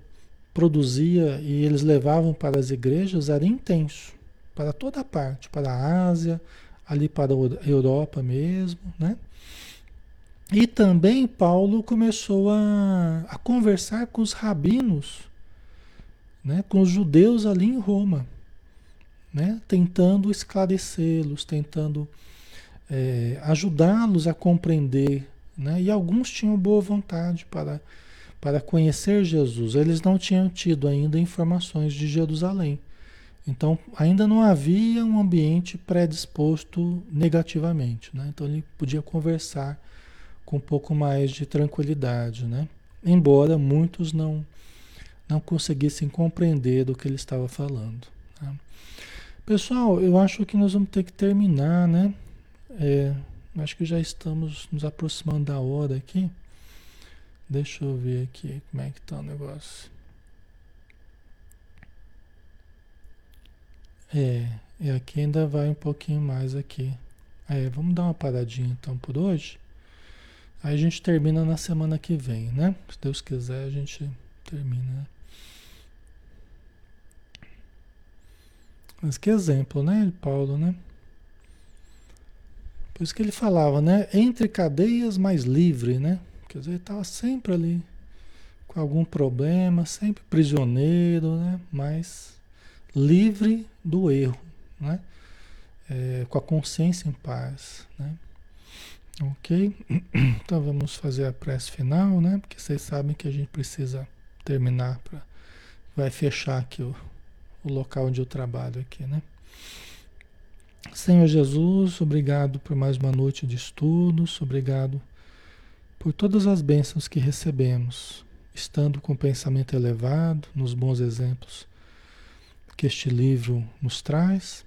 [0.52, 4.12] produzia e eles levavam para as igrejas era intenso,
[4.56, 6.40] para toda a parte, para a Ásia,
[6.86, 9.16] ali para a Europa mesmo, né?
[10.52, 15.20] E também Paulo começou a, a conversar com os rabinos,
[16.44, 18.26] né, com os judeus ali em Roma
[19.34, 19.60] né?
[19.66, 22.08] tentando esclarecê-los, tentando
[22.88, 25.28] é, ajudá-los a compreender.
[25.58, 25.82] Né?
[25.82, 27.80] E alguns tinham boa vontade para,
[28.40, 29.74] para conhecer Jesus.
[29.74, 32.78] Eles não tinham tido ainda informações de Jerusalém.
[33.46, 38.10] Então, ainda não havia um ambiente predisposto negativamente.
[38.14, 38.26] Né?
[38.28, 39.78] Então, ele podia conversar
[40.46, 42.46] com um pouco mais de tranquilidade.
[42.46, 42.66] Né?
[43.04, 44.44] Embora muitos não,
[45.28, 48.06] não conseguissem compreender do que ele estava falando.
[48.40, 48.54] Tá?
[49.44, 52.14] Pessoal, eu acho que nós vamos ter que terminar, né?
[52.80, 53.14] É,
[53.58, 56.30] acho que já estamos nos aproximando da hora aqui.
[57.46, 59.93] Deixa eu ver aqui como é que tá o negócio.
[64.14, 64.46] É,
[64.80, 66.94] e aqui ainda vai um pouquinho mais aqui.
[67.48, 69.58] É, vamos dar uma paradinha então por hoje.
[70.62, 72.76] Aí a gente termina na semana que vem, né?
[72.88, 74.08] Se Deus quiser, a gente
[74.44, 75.06] termina.
[79.02, 80.74] Mas que exemplo, né, Paulo, né?
[82.94, 84.08] Por isso que ele falava, né?
[84.14, 86.20] Entre cadeias mais livre, né?
[86.48, 87.82] Quer dizer, ele estava sempre ali
[88.68, 91.60] com algum problema, sempre prisioneiro, né?
[91.72, 92.34] Mas
[92.94, 94.38] livre do erro,
[94.80, 95.00] né?
[95.90, 98.14] É, com a consciência em paz, né?
[99.22, 99.76] Ok?
[100.44, 102.38] Então vamos fazer a prece final, né?
[102.38, 104.06] Porque vocês sabem que a gente precisa
[104.44, 105.22] terminar para
[105.96, 106.94] vai fechar aqui o,
[107.62, 109.22] o local onde eu trabalho aqui, né?
[110.92, 115.00] Senhor Jesus, obrigado por mais uma noite de estudos, obrigado
[115.98, 118.24] por todas as bênçãos que recebemos,
[118.54, 121.66] estando com o pensamento elevado, nos bons exemplos
[122.76, 124.64] que este livro nos traz,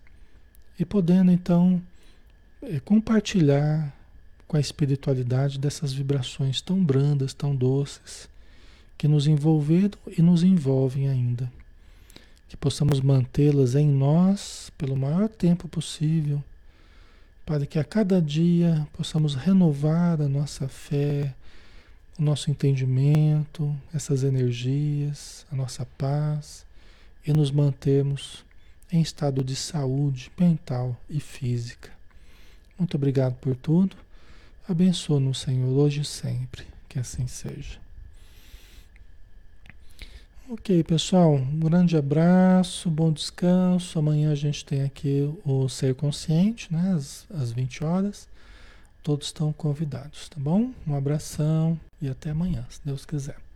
[0.80, 1.82] e podendo então
[2.62, 3.94] eh, compartilhar
[4.48, 8.30] com a espiritualidade dessas vibrações tão brandas, tão doces,
[8.98, 11.52] que nos envolveram e nos envolvem ainda.
[12.48, 16.42] Que possamos mantê-las em nós pelo maior tempo possível,
[17.46, 21.34] para que a cada dia possamos renovar a nossa fé,
[22.18, 26.67] o nosso entendimento, essas energias, a nossa paz
[27.28, 28.46] e nos mantermos
[28.90, 31.92] em estado de saúde mental e física.
[32.80, 33.98] Muito obrigado por tudo.
[34.68, 36.66] Abençoa-nos, Senhor, hoje e sempre.
[36.88, 37.80] Que assim seja.
[40.50, 44.00] Ok, pessoal, um grande abraço, bom descanso.
[44.00, 46.94] Amanhã a gente tem aqui o Ser Consciente, né?
[46.96, 48.30] Às, às 20 horas.
[49.04, 50.72] Todos estão convidados, tá bom?
[50.88, 53.47] Um abração e até amanhã, se Deus quiser.